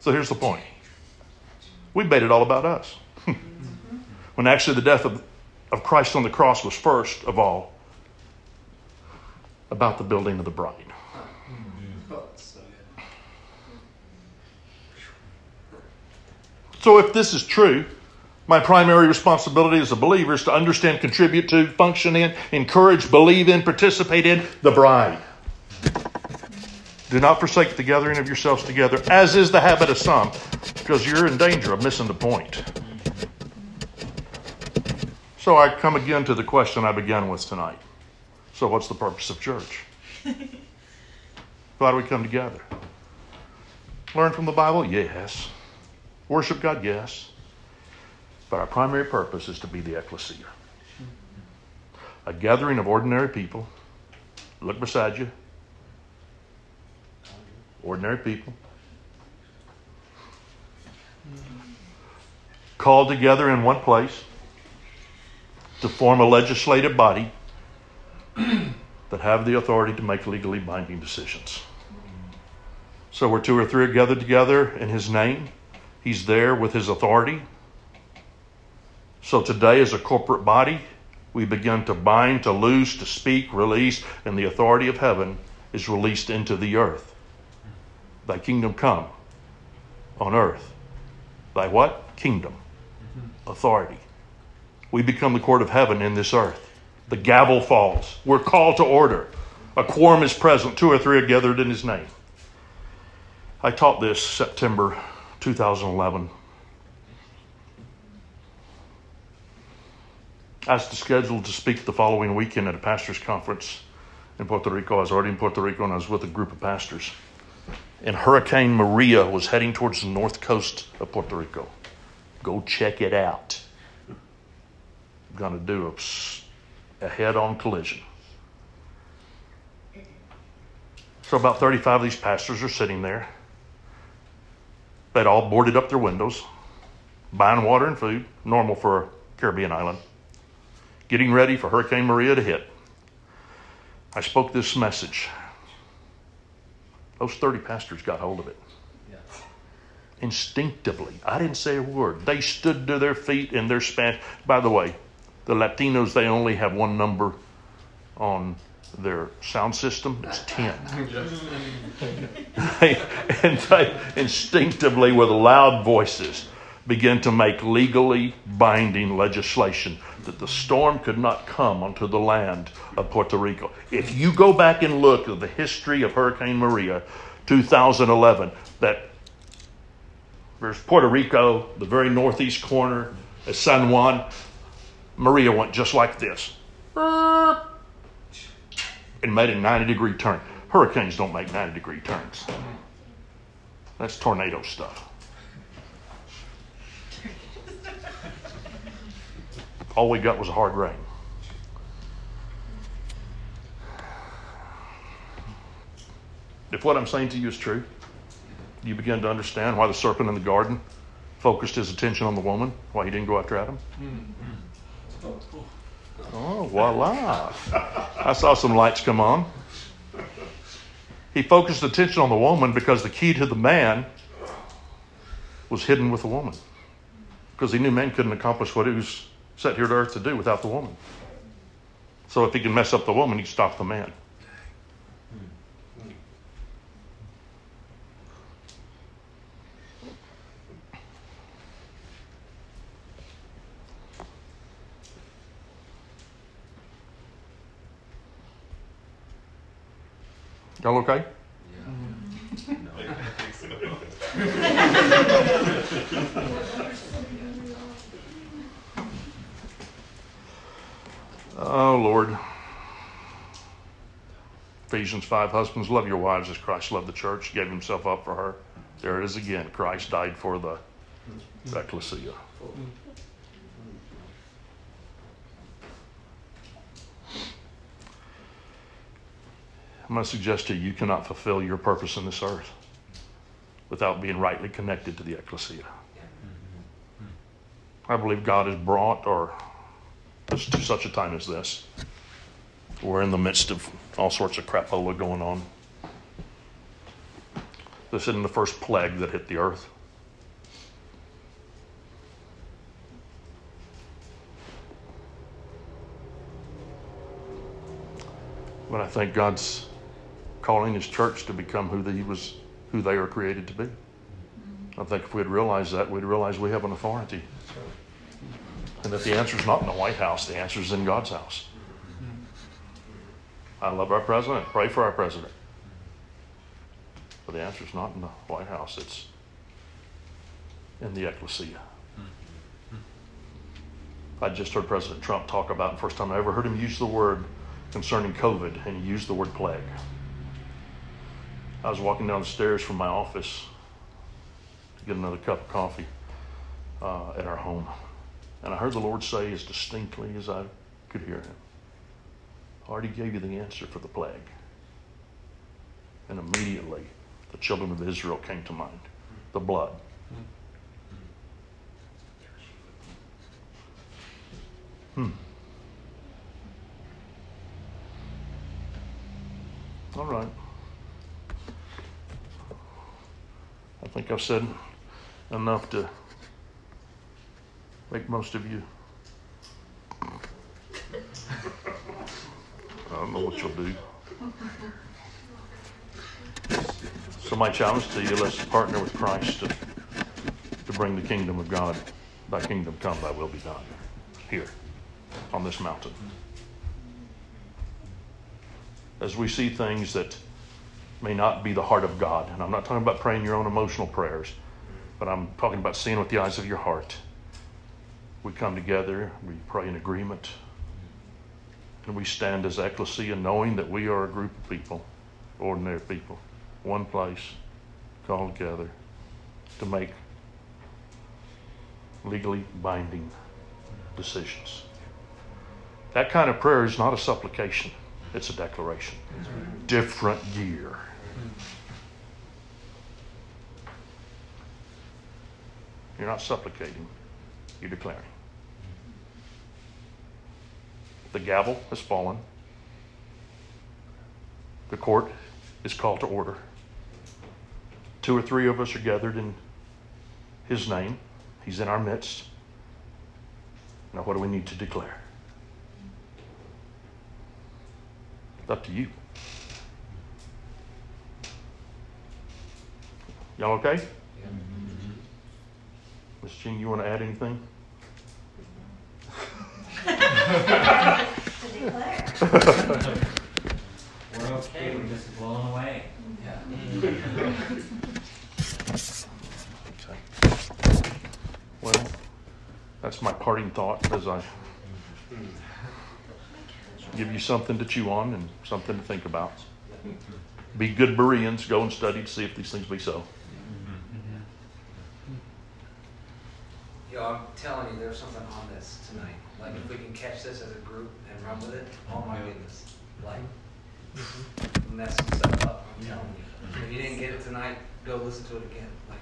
So 0.00 0.10
here's 0.10 0.28
the 0.28 0.34
point 0.34 0.62
we 1.94 2.04
made 2.04 2.22
it 2.22 2.30
all 2.30 2.42
about 2.42 2.64
us. 2.64 2.96
when 4.34 4.46
actually 4.46 4.74
the 4.74 4.82
death 4.82 5.04
of, 5.04 5.22
of 5.70 5.82
Christ 5.84 6.16
on 6.16 6.22
the 6.22 6.30
cross 6.30 6.64
was 6.64 6.74
first 6.74 7.22
of 7.24 7.38
all 7.38 7.72
about 9.70 9.98
the 9.98 10.04
building 10.04 10.38
of 10.38 10.44
the 10.44 10.50
bride. 10.50 10.91
So 16.82 16.98
if 16.98 17.12
this 17.12 17.32
is 17.32 17.46
true, 17.46 17.84
my 18.48 18.58
primary 18.58 19.06
responsibility 19.06 19.78
as 19.78 19.92
a 19.92 19.96
believer 19.96 20.34
is 20.34 20.42
to 20.44 20.52
understand, 20.52 21.00
contribute 21.00 21.48
to, 21.50 21.68
function 21.68 22.16
in, 22.16 22.34
encourage, 22.50 23.08
believe 23.08 23.48
in, 23.48 23.62
participate 23.62 24.26
in 24.26 24.44
the 24.62 24.72
bride. 24.72 25.18
Do 27.08 27.20
not 27.20 27.38
forsake 27.38 27.76
the 27.76 27.84
gathering 27.84 28.18
of 28.18 28.26
yourselves 28.26 28.64
together, 28.64 29.00
as 29.08 29.36
is 29.36 29.52
the 29.52 29.60
habit 29.60 29.90
of 29.90 29.98
some, 29.98 30.32
because 30.74 31.06
you're 31.06 31.28
in 31.28 31.36
danger 31.36 31.72
of 31.72 31.84
missing 31.84 32.08
the 32.08 32.14
point. 32.14 32.64
So 35.38 35.56
I 35.56 35.72
come 35.72 35.94
again 35.94 36.24
to 36.24 36.34
the 36.34 36.44
question 36.44 36.84
I 36.84 36.90
began 36.90 37.28
with 37.28 37.46
tonight. 37.46 37.78
So, 38.54 38.66
what's 38.66 38.88
the 38.88 38.94
purpose 38.94 39.30
of 39.30 39.40
church? 39.40 39.84
Why 41.78 41.90
do 41.90 41.96
we 41.96 42.02
come 42.02 42.22
together? 42.22 42.60
Learn 44.14 44.32
from 44.32 44.46
the 44.46 44.52
Bible? 44.52 44.84
Yes. 44.84 45.48
Worship 46.32 46.62
God? 46.62 46.82
Yes. 46.82 47.28
But 48.48 48.60
our 48.60 48.66
primary 48.66 49.04
purpose 49.04 49.50
is 49.50 49.58
to 49.58 49.66
be 49.66 49.80
the 49.80 49.98
ecclesia 49.98 50.46
a 52.24 52.32
gathering 52.32 52.78
of 52.78 52.88
ordinary 52.88 53.28
people. 53.28 53.66
Look 54.62 54.80
beside 54.80 55.18
you. 55.18 55.30
Ordinary 57.82 58.16
people. 58.16 58.54
Called 62.78 63.08
together 63.08 63.50
in 63.50 63.62
one 63.62 63.80
place 63.80 64.24
to 65.82 65.88
form 65.88 66.20
a 66.20 66.26
legislative 66.26 66.96
body 66.96 67.30
that 68.36 69.20
have 69.20 69.44
the 69.44 69.58
authority 69.58 69.94
to 69.96 70.02
make 70.02 70.26
legally 70.26 70.60
binding 70.60 70.98
decisions. 70.98 71.60
So, 73.10 73.28
where 73.28 73.40
two 73.40 73.58
or 73.58 73.66
three 73.66 73.84
are 73.84 73.92
gathered 73.92 74.20
together 74.20 74.70
in 74.70 74.88
His 74.88 75.10
name, 75.10 75.48
He's 76.02 76.26
there 76.26 76.54
with 76.54 76.72
His 76.72 76.88
authority. 76.88 77.42
So, 79.22 79.42
today, 79.42 79.80
as 79.80 79.92
a 79.92 79.98
corporate 79.98 80.44
body, 80.44 80.80
we 81.32 81.44
begin 81.44 81.84
to 81.84 81.94
bind, 81.94 82.42
to 82.42 82.52
loose, 82.52 82.96
to 82.98 83.06
speak, 83.06 83.52
release, 83.52 84.04
and 84.24 84.36
the 84.36 84.44
authority 84.44 84.88
of 84.88 84.98
heaven 84.98 85.38
is 85.72 85.88
released 85.88 86.28
into 86.28 86.56
the 86.56 86.76
earth. 86.76 87.14
Thy 88.26 88.38
kingdom 88.38 88.74
come 88.74 89.06
on 90.20 90.34
earth. 90.34 90.72
Thy 91.54 91.68
what? 91.68 92.04
Kingdom. 92.16 92.54
Authority. 93.46 93.98
We 94.90 95.02
become 95.02 95.32
the 95.32 95.40
court 95.40 95.62
of 95.62 95.70
heaven 95.70 96.02
in 96.02 96.14
this 96.14 96.34
earth. 96.34 96.70
The 97.08 97.16
gavel 97.16 97.60
falls. 97.60 98.18
We're 98.24 98.38
called 98.38 98.76
to 98.76 98.84
order. 98.84 99.28
A 99.76 99.84
quorum 99.84 100.22
is 100.22 100.34
present. 100.34 100.76
Two 100.76 100.90
or 100.90 100.98
three 100.98 101.18
are 101.18 101.26
gathered 101.26 101.60
in 101.60 101.70
his 101.70 101.84
name. 101.84 102.06
I 103.62 103.70
taught 103.70 104.00
this 104.00 104.24
September 104.24 104.96
2011. 105.42 106.30
I 110.68 110.74
was 110.74 110.86
scheduled 110.86 111.44
to 111.46 111.50
speak 111.50 111.84
the 111.84 111.92
following 111.92 112.36
weekend 112.36 112.68
at 112.68 112.76
a 112.76 112.78
pastor's 112.78 113.18
conference 113.18 113.80
in 114.38 114.46
Puerto 114.46 114.70
Rico. 114.70 114.98
I 114.98 115.00
was 115.00 115.10
already 115.10 115.30
in 115.30 115.36
Puerto 115.36 115.60
Rico 115.60 115.82
and 115.82 115.92
I 115.92 115.96
was 115.96 116.08
with 116.08 116.22
a 116.22 116.28
group 116.28 116.52
of 116.52 116.60
pastors. 116.60 117.10
And 118.04 118.14
Hurricane 118.14 118.72
Maria 118.72 119.28
was 119.28 119.48
heading 119.48 119.72
towards 119.72 120.02
the 120.02 120.06
north 120.06 120.40
coast 120.40 120.86
of 121.00 121.10
Puerto 121.10 121.34
Rico. 121.34 121.68
Go 122.44 122.62
check 122.64 123.00
it 123.00 123.12
out. 123.12 123.60
I'm 124.08 125.36
going 125.36 125.58
to 125.58 125.66
do 125.66 125.92
a, 127.00 127.06
a 127.06 127.08
head 127.08 127.34
on 127.34 127.58
collision. 127.58 127.98
So, 131.22 131.36
about 131.36 131.58
35 131.58 131.96
of 131.96 132.02
these 132.02 132.16
pastors 132.16 132.62
are 132.62 132.68
sitting 132.68 133.02
there. 133.02 133.28
They'd 135.12 135.26
all 135.26 135.50
boarded 135.50 135.76
up 135.76 135.88
their 135.88 135.98
windows, 135.98 136.42
buying 137.32 137.64
water 137.64 137.86
and 137.86 137.98
food, 137.98 138.24
normal 138.44 138.74
for 138.74 139.02
a 139.02 139.08
Caribbean 139.36 139.72
island 139.72 139.98
getting 141.12 141.30
ready 141.30 141.58
for 141.58 141.68
Hurricane 141.68 142.06
Maria 142.06 142.34
to 142.34 142.40
hit, 142.40 142.66
I 144.14 144.22
spoke 144.22 144.54
this 144.54 144.74
message. 144.74 145.28
Those 147.18 147.34
30 147.34 147.58
pastors 147.58 148.00
got 148.00 148.18
hold 148.18 148.40
of 148.40 148.48
it. 148.48 148.56
Instinctively. 150.22 151.12
I 151.22 151.38
didn't 151.38 151.58
say 151.58 151.76
a 151.76 151.82
word. 151.82 152.24
They 152.24 152.40
stood 152.40 152.86
to 152.86 152.98
their 152.98 153.14
feet 153.14 153.52
in 153.52 153.68
their 153.68 153.82
Spanish. 153.82 154.22
By 154.46 154.60
the 154.60 154.70
way, 154.70 154.94
the 155.44 155.54
Latinos, 155.54 156.14
they 156.14 156.24
only 156.24 156.54
have 156.54 156.72
one 156.72 156.96
number 156.96 157.34
on 158.16 158.56
their 158.98 159.28
sound 159.40 159.74
system. 159.74 160.22
It's 160.24 160.44
10. 160.46 160.74
and 163.42 163.58
they 163.58 164.00
instinctively, 164.16 165.12
with 165.12 165.28
loud 165.28 165.84
voices, 165.84 166.48
begin 166.86 167.20
to 167.20 167.32
make 167.32 167.62
legally 167.62 168.34
binding 168.58 169.16
legislation 169.16 169.98
that 170.24 170.38
the 170.38 170.48
storm 170.48 170.98
could 170.98 171.18
not 171.18 171.46
come 171.46 171.82
onto 171.82 172.06
the 172.06 172.18
land 172.18 172.70
of 172.96 173.10
Puerto 173.10 173.36
Rico. 173.36 173.70
If 173.90 174.16
you 174.16 174.32
go 174.32 174.52
back 174.52 174.82
and 174.82 175.00
look 175.00 175.28
at 175.28 175.40
the 175.40 175.46
history 175.46 176.02
of 176.02 176.12
Hurricane 176.12 176.56
Maria 176.56 177.02
2011, 177.46 178.50
that 178.80 179.08
there's 180.60 180.80
Puerto 180.80 181.08
Rico, 181.08 181.68
the 181.78 181.84
very 181.84 182.08
northeast 182.08 182.62
corner, 182.62 183.12
of 183.46 183.56
San 183.56 183.90
Juan, 183.90 184.28
Maria 185.16 185.50
went 185.50 185.72
just 185.72 185.94
like 185.94 186.18
this 186.18 186.56
and 189.22 189.34
made 189.34 189.50
a 189.50 189.54
90 189.54 189.86
degree 189.86 190.14
turn. 190.14 190.40
Hurricanes 190.68 191.16
don't 191.16 191.32
make 191.32 191.52
90 191.52 191.74
degree 191.74 192.00
turns. 192.00 192.44
That's 193.98 194.18
tornado 194.18 194.62
stuff. 194.62 195.08
All 199.94 200.08
we 200.08 200.18
got 200.18 200.38
was 200.38 200.48
a 200.48 200.52
hard 200.52 200.74
rain. 200.74 200.96
If 206.72 206.84
what 206.84 206.96
I'm 206.96 207.06
saying 207.06 207.28
to 207.30 207.38
you 207.38 207.48
is 207.48 207.58
true, 207.58 207.84
you 208.82 208.94
begin 208.94 209.20
to 209.20 209.30
understand 209.30 209.76
why 209.76 209.86
the 209.86 209.92
serpent 209.94 210.30
in 210.30 210.34
the 210.34 210.40
garden 210.40 210.80
focused 211.38 211.74
his 211.74 211.92
attention 211.92 212.26
on 212.26 212.34
the 212.34 212.40
woman, 212.40 212.72
why 212.92 213.04
he 213.04 213.10
didn't 213.10 213.26
go 213.26 213.38
after 213.38 213.58
Adam. 213.58 213.78
Mm-hmm. 214.00 215.32
Oh, 216.32 216.64
voila. 216.64 217.52
I 218.18 218.32
saw 218.32 218.54
some 218.54 218.74
lights 218.74 219.00
come 219.00 219.20
on. 219.20 219.50
He 221.34 221.42
focused 221.42 221.82
attention 221.82 222.22
on 222.22 222.28
the 222.28 222.36
woman 222.36 222.72
because 222.72 223.02
the 223.02 223.10
key 223.10 223.32
to 223.34 223.46
the 223.46 223.54
man 223.54 224.06
was 225.70 225.84
hidden 225.84 226.10
with 226.10 226.22
the 226.22 226.28
woman. 226.28 226.54
Because 227.56 227.72
he 227.72 227.78
knew 227.78 227.90
man 227.90 228.10
couldn't 228.10 228.32
accomplish 228.32 228.76
what 228.76 228.86
he 228.86 228.92
was 228.92 229.26
set 229.56 229.76
here 229.76 229.86
to 229.86 229.94
earth 229.94 230.12
to 230.14 230.20
do 230.20 230.36
without 230.36 230.62
the 230.62 230.68
woman. 230.68 230.94
So 232.28 232.44
if 232.44 232.52
he 232.52 232.60
can 232.60 232.74
mess 232.74 232.92
up 232.92 233.06
the 233.06 233.12
woman, 233.12 233.38
he 233.38 233.44
can 233.44 233.52
stop 233.52 233.78
the 233.78 233.84
man. 233.84 234.12
Y'all 250.82 250.98
okay? 250.98 251.24
Yeah. 252.78 253.14
Oh, 261.64 261.96
Lord. 261.96 262.36
Ephesians 264.88 265.24
5 265.24 265.50
Husbands, 265.50 265.88
love 265.88 266.08
your 266.08 266.16
wives 266.16 266.50
as 266.50 266.58
Christ 266.58 266.92
loved 266.92 267.06
the 267.06 267.12
church, 267.12 267.54
gave 267.54 267.68
himself 267.68 268.06
up 268.06 268.24
for 268.24 268.34
her. 268.34 268.56
There 269.00 269.20
it 269.20 269.24
is 269.24 269.36
again. 269.36 269.70
Christ 269.72 270.10
died 270.10 270.36
for 270.36 270.58
the 270.58 270.78
ecclesia. 271.78 272.32
I'm 280.12 280.16
going 280.16 280.24
to 280.24 280.30
suggest 280.30 280.66
to 280.66 280.74
you, 280.74 280.88
you 280.88 280.92
cannot 280.92 281.26
fulfill 281.26 281.62
your 281.62 281.78
purpose 281.78 282.18
in 282.18 282.26
this 282.26 282.42
earth 282.42 282.70
without 283.88 284.20
being 284.20 284.38
rightly 284.38 284.68
connected 284.68 285.16
to 285.16 285.22
the 285.22 285.32
ecclesia. 285.32 285.86
I 288.10 288.18
believe 288.18 288.44
God 288.44 288.66
has 288.66 288.76
brought 288.76 289.26
or 289.26 289.54
to 290.48 290.58
such 290.58 291.06
a 291.06 291.08
time 291.08 291.34
as 291.34 291.46
this. 291.46 291.86
We're 293.00 293.22
in 293.22 293.30
the 293.30 293.38
midst 293.38 293.70
of 293.70 293.88
all 294.18 294.28
sorts 294.28 294.58
of 294.58 294.66
crapola 294.66 295.16
going 295.16 295.40
on. 295.40 295.62
This 298.10 298.28
isn't 298.28 298.42
the 298.42 298.50
first 298.50 298.82
plague 298.82 299.16
that 299.16 299.30
hit 299.30 299.48
the 299.48 299.56
earth. 299.56 299.88
But 308.90 309.00
I 309.00 309.06
think 309.06 309.32
God's 309.32 309.86
calling 310.62 310.94
His 310.94 311.06
church 311.06 311.44
to 311.46 311.52
become 311.52 311.88
who 311.88 312.02
He 312.10 312.22
was, 312.22 312.54
who 312.92 313.02
they 313.02 313.12
are 313.12 313.26
created 313.26 313.66
to 313.68 313.74
be. 313.74 313.88
I 314.96 315.04
think 315.04 315.24
if 315.24 315.34
we'd 315.34 315.46
realize 315.46 315.90
that, 315.92 316.10
we'd 316.10 316.24
realize 316.24 316.58
we 316.58 316.70
have 316.70 316.84
an 316.84 316.92
authority. 316.92 317.42
And 319.04 319.12
that 319.12 319.24
the 319.24 319.34
answer 319.34 319.58
is 319.58 319.66
not 319.66 319.80
in 319.80 319.86
the 319.86 319.92
White 319.92 320.16
House, 320.16 320.46
the 320.46 320.56
answer 320.56 320.80
is 320.80 320.92
in 320.92 321.04
God's 321.04 321.30
house. 321.30 321.66
I 323.80 323.90
love 323.90 324.12
our 324.12 324.20
president. 324.20 324.64
Pray 324.66 324.88
for 324.88 325.02
our 325.02 325.10
president. 325.10 325.52
But 327.46 327.54
the 327.54 327.60
answer 327.60 327.84
is 327.84 327.92
not 327.94 328.14
in 328.14 328.20
the 328.20 328.28
White 328.46 328.68
House, 328.68 328.96
it's 328.98 329.26
in 331.00 331.14
the 331.14 331.26
ecclesia. 331.26 331.80
I 334.40 334.48
just 334.48 334.72
heard 334.72 334.88
President 334.88 335.22
Trump 335.22 335.46
talk 335.46 335.70
about, 335.70 335.92
the 335.92 336.00
first 336.00 336.16
time 336.16 336.32
I 336.32 336.38
ever 336.38 336.50
heard 336.52 336.66
him 336.66 336.80
use 336.80 336.98
the 336.98 337.06
word 337.06 337.44
concerning 337.92 338.32
COVID, 338.34 338.86
and 338.86 339.00
he 339.00 339.08
used 339.08 339.28
the 339.28 339.34
word 339.34 339.52
plague. 339.54 339.82
I 341.84 341.90
was 341.90 341.98
walking 342.00 342.28
down 342.28 342.40
the 342.40 342.46
stairs 342.46 342.80
from 342.80 342.96
my 342.96 343.08
office 343.08 343.64
to 345.00 345.04
get 345.04 345.16
another 345.16 345.36
cup 345.38 345.62
of 345.62 345.68
coffee 345.68 346.06
uh, 347.00 347.32
at 347.36 347.46
our 347.46 347.56
home, 347.56 347.88
and 348.62 348.72
I 348.72 348.76
heard 348.76 348.92
the 348.92 349.00
Lord 349.00 349.24
say 349.24 349.52
as 349.52 349.64
distinctly 349.64 350.34
as 350.36 350.48
I 350.48 350.64
could 351.08 351.22
hear 351.22 351.36
him, 351.36 351.54
I 352.86 352.90
already 352.92 353.08
gave 353.08 353.34
you 353.34 353.40
the 353.40 353.58
answer 353.58 353.86
for 353.86 353.98
the 353.98 354.08
plague. 354.08 354.48
And 356.28 356.38
immediately 356.38 357.02
the 357.50 357.58
children 357.58 357.90
of 357.90 358.06
Israel 358.06 358.38
came 358.38 358.62
to 358.64 358.72
mind 358.72 359.00
the 359.52 359.60
blood. 359.60 359.90
Hmm. 365.14 365.30
All 370.16 370.26
right. 370.26 370.48
I 374.02 374.08
think 374.08 374.30
I've 374.30 374.42
said 374.42 374.66
enough 375.50 375.88
to 375.90 376.08
make 378.10 378.28
most 378.28 378.54
of 378.54 378.70
you. 378.70 378.82
I 383.10 383.14
don't 383.14 383.32
know 383.32 383.40
what 383.40 383.58
you'll 383.58 383.70
do. 383.70 383.94
So 387.42 387.56
my 387.56 387.70
challenge 387.70 388.08
to 388.14 388.22
you, 388.22 388.34
let's 388.36 388.64
partner 388.64 388.98
with 388.98 389.12
Christ 389.14 389.60
to, 389.60 389.68
to 389.68 390.92
bring 390.94 391.14
the 391.14 391.26
kingdom 391.26 391.58
of 391.58 391.68
God. 391.68 391.96
Thy 392.50 392.60
kingdom 392.60 392.96
come, 393.00 393.16
thy 393.20 393.30
will 393.30 393.48
be 393.48 393.58
done. 393.58 393.84
Here, 394.50 394.66
on 395.52 395.62
this 395.62 395.78
mountain. 395.78 396.12
As 399.20 399.36
we 399.36 399.48
see 399.48 399.68
things 399.68 400.12
that 400.14 400.36
may 401.22 401.34
not 401.34 401.62
be 401.62 401.72
the 401.72 401.82
heart 401.82 402.04
of 402.04 402.18
God, 402.18 402.50
and 402.50 402.62
I'm 402.62 402.70
not 402.70 402.84
talking 402.84 403.02
about 403.02 403.20
praying 403.20 403.44
your 403.44 403.54
own 403.54 403.66
emotional 403.66 404.06
prayers, 404.06 404.52
but 405.18 405.28
I'm 405.28 405.48
talking 405.56 405.78
about 405.78 405.96
seeing 405.96 406.18
with 406.18 406.28
the 406.28 406.38
eyes 406.38 406.58
of 406.58 406.66
your 406.66 406.78
heart. 406.78 407.16
We 408.42 408.52
come 408.52 408.74
together, 408.74 409.30
we 409.46 409.54
pray 409.68 409.88
in 409.88 409.94
agreement, 409.94 410.50
and 412.06 412.16
we 412.16 412.24
stand 412.24 412.66
as 412.66 412.78
ecclesia 412.78 413.36
knowing 413.36 413.76
that 413.76 413.88
we 413.88 414.08
are 414.08 414.24
a 414.24 414.28
group 414.28 414.50
of 414.50 414.68
people, 414.68 415.04
ordinary 415.60 416.00
people, 416.00 416.38
one 416.82 417.04
place, 417.04 417.52
called 418.26 418.56
together 418.56 418.90
to 419.78 419.86
make 419.86 420.10
legally 422.24 422.64
binding 422.82 423.30
decisions. 424.16 424.82
That 426.14 426.30
kind 426.30 426.50
of 426.50 426.60
prayer 426.60 426.84
is 426.84 426.98
not 426.98 427.14
a 427.14 427.18
supplication, 427.18 427.92
it's 428.34 428.50
a 428.50 428.52
declaration. 428.52 429.18
Different 429.86 430.40
gear. 430.54 430.96
Hmm. 431.34 431.48
You're 436.18 436.28
not 436.28 436.40
supplicating, 436.40 437.06
you're 437.80 437.90
declaring. 437.90 438.20
The 441.32 441.40
gavel 441.40 441.80
has 441.90 442.00
fallen. 442.00 442.38
The 444.90 444.96
court 444.96 445.32
is 445.84 445.94
called 445.94 446.20
to 446.20 446.26
order. 446.26 446.56
Two 448.20 448.36
or 448.36 448.42
three 448.42 448.68
of 448.68 448.78
us 448.80 448.94
are 448.94 449.00
gathered 449.00 449.36
in 449.36 449.54
His 450.68 450.88
name. 450.88 451.18
He's 451.64 451.80
in 451.80 451.88
our 451.88 451.98
midst. 451.98 452.44
Now, 454.12 454.22
what 454.22 454.34
do 454.34 454.40
we 454.40 454.48
need 454.48 454.66
to 454.66 454.74
declare? 454.74 455.16
It's 458.60 458.70
up 458.70 458.84
to 458.84 458.92
you. 458.92 459.08
Y'all 463.62 463.74
okay? 463.74 464.02
Miss 466.42 466.52
Jean, 466.52 466.80
you 466.80 466.88
want 466.88 467.00
to 467.00 467.06
add 467.06 467.22
anything? 467.22 467.60
We're 474.40 474.56
okay, 474.56 474.96
we're 474.96 475.06
just 475.06 475.38
blown 475.38 475.70
away. 475.70 476.02
Okay. 476.96 477.14
Well, 481.82 482.04
that's 483.00 483.22
my 483.22 483.32
parting 483.32 483.70
thought 483.70 484.10
as 484.10 484.26
I 484.26 484.42
give 487.16 487.32
you 487.32 487.38
something 487.38 487.78
to 487.78 487.84
chew 487.84 488.10
on 488.10 488.34
and 488.34 488.48
something 488.64 488.98
to 488.98 489.04
think 489.04 489.24
about. 489.24 489.52
Be 490.76 490.88
good 490.88 491.16
Bereans, 491.16 491.64
go 491.66 491.82
and 491.82 491.92
study 491.92 492.22
to 492.22 492.26
see 492.26 492.42
if 492.42 492.56
these 492.56 492.72
things 492.72 492.86
be 492.86 492.98
so. 492.98 493.22
Yo, 497.12 497.22
I'm 497.22 497.40
telling 497.62 497.94
you, 497.94 498.00
there's 498.00 498.18
something 498.18 498.42
on 498.42 498.68
this 498.74 498.98
tonight. 499.08 499.36
Like, 499.60 499.76
if 499.76 499.88
we 499.88 499.94
can 499.94 500.12
catch 500.12 500.42
this 500.42 500.62
as 500.62 500.72
a 500.72 500.80
group 500.80 501.10
and 501.30 501.46
run 501.46 501.60
with 501.60 501.74
it, 501.74 501.86
oh 502.12 502.24
my 502.26 502.36
goodness. 502.38 502.96
Like, 503.24 503.38
mm-hmm. 504.16 504.96
mess 504.96 505.14
stuff 505.14 505.64
up, 505.66 505.86
I'm 505.96 506.06
telling 506.06 506.26
you. 506.36 506.84
If 506.84 506.92
you 506.92 507.00
didn't 507.00 507.18
get 507.18 507.30
it 507.30 507.42
tonight, 507.42 507.78
go 508.04 508.16
listen 508.16 508.44
to 508.46 508.56
it 508.56 508.64
again. 508.64 508.90
Like, 509.08 509.20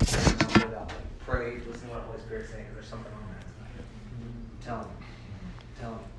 don't 0.00 0.56
it 0.56 0.74
out. 0.74 0.88
Like, 0.88 1.18
pray, 1.26 1.58
listen 1.68 1.88
to 1.88 1.94
what 1.94 2.06
the 2.06 2.12
Holy 2.12 2.20
Spirit's 2.20 2.50
saying, 2.50 2.64
there's 2.72 2.86
something 2.86 3.12
on 3.12 3.34
that 3.34 3.44
tonight. 3.52 3.84
I'm 4.22 4.64
telling 4.64 5.98
you. 6.00 6.13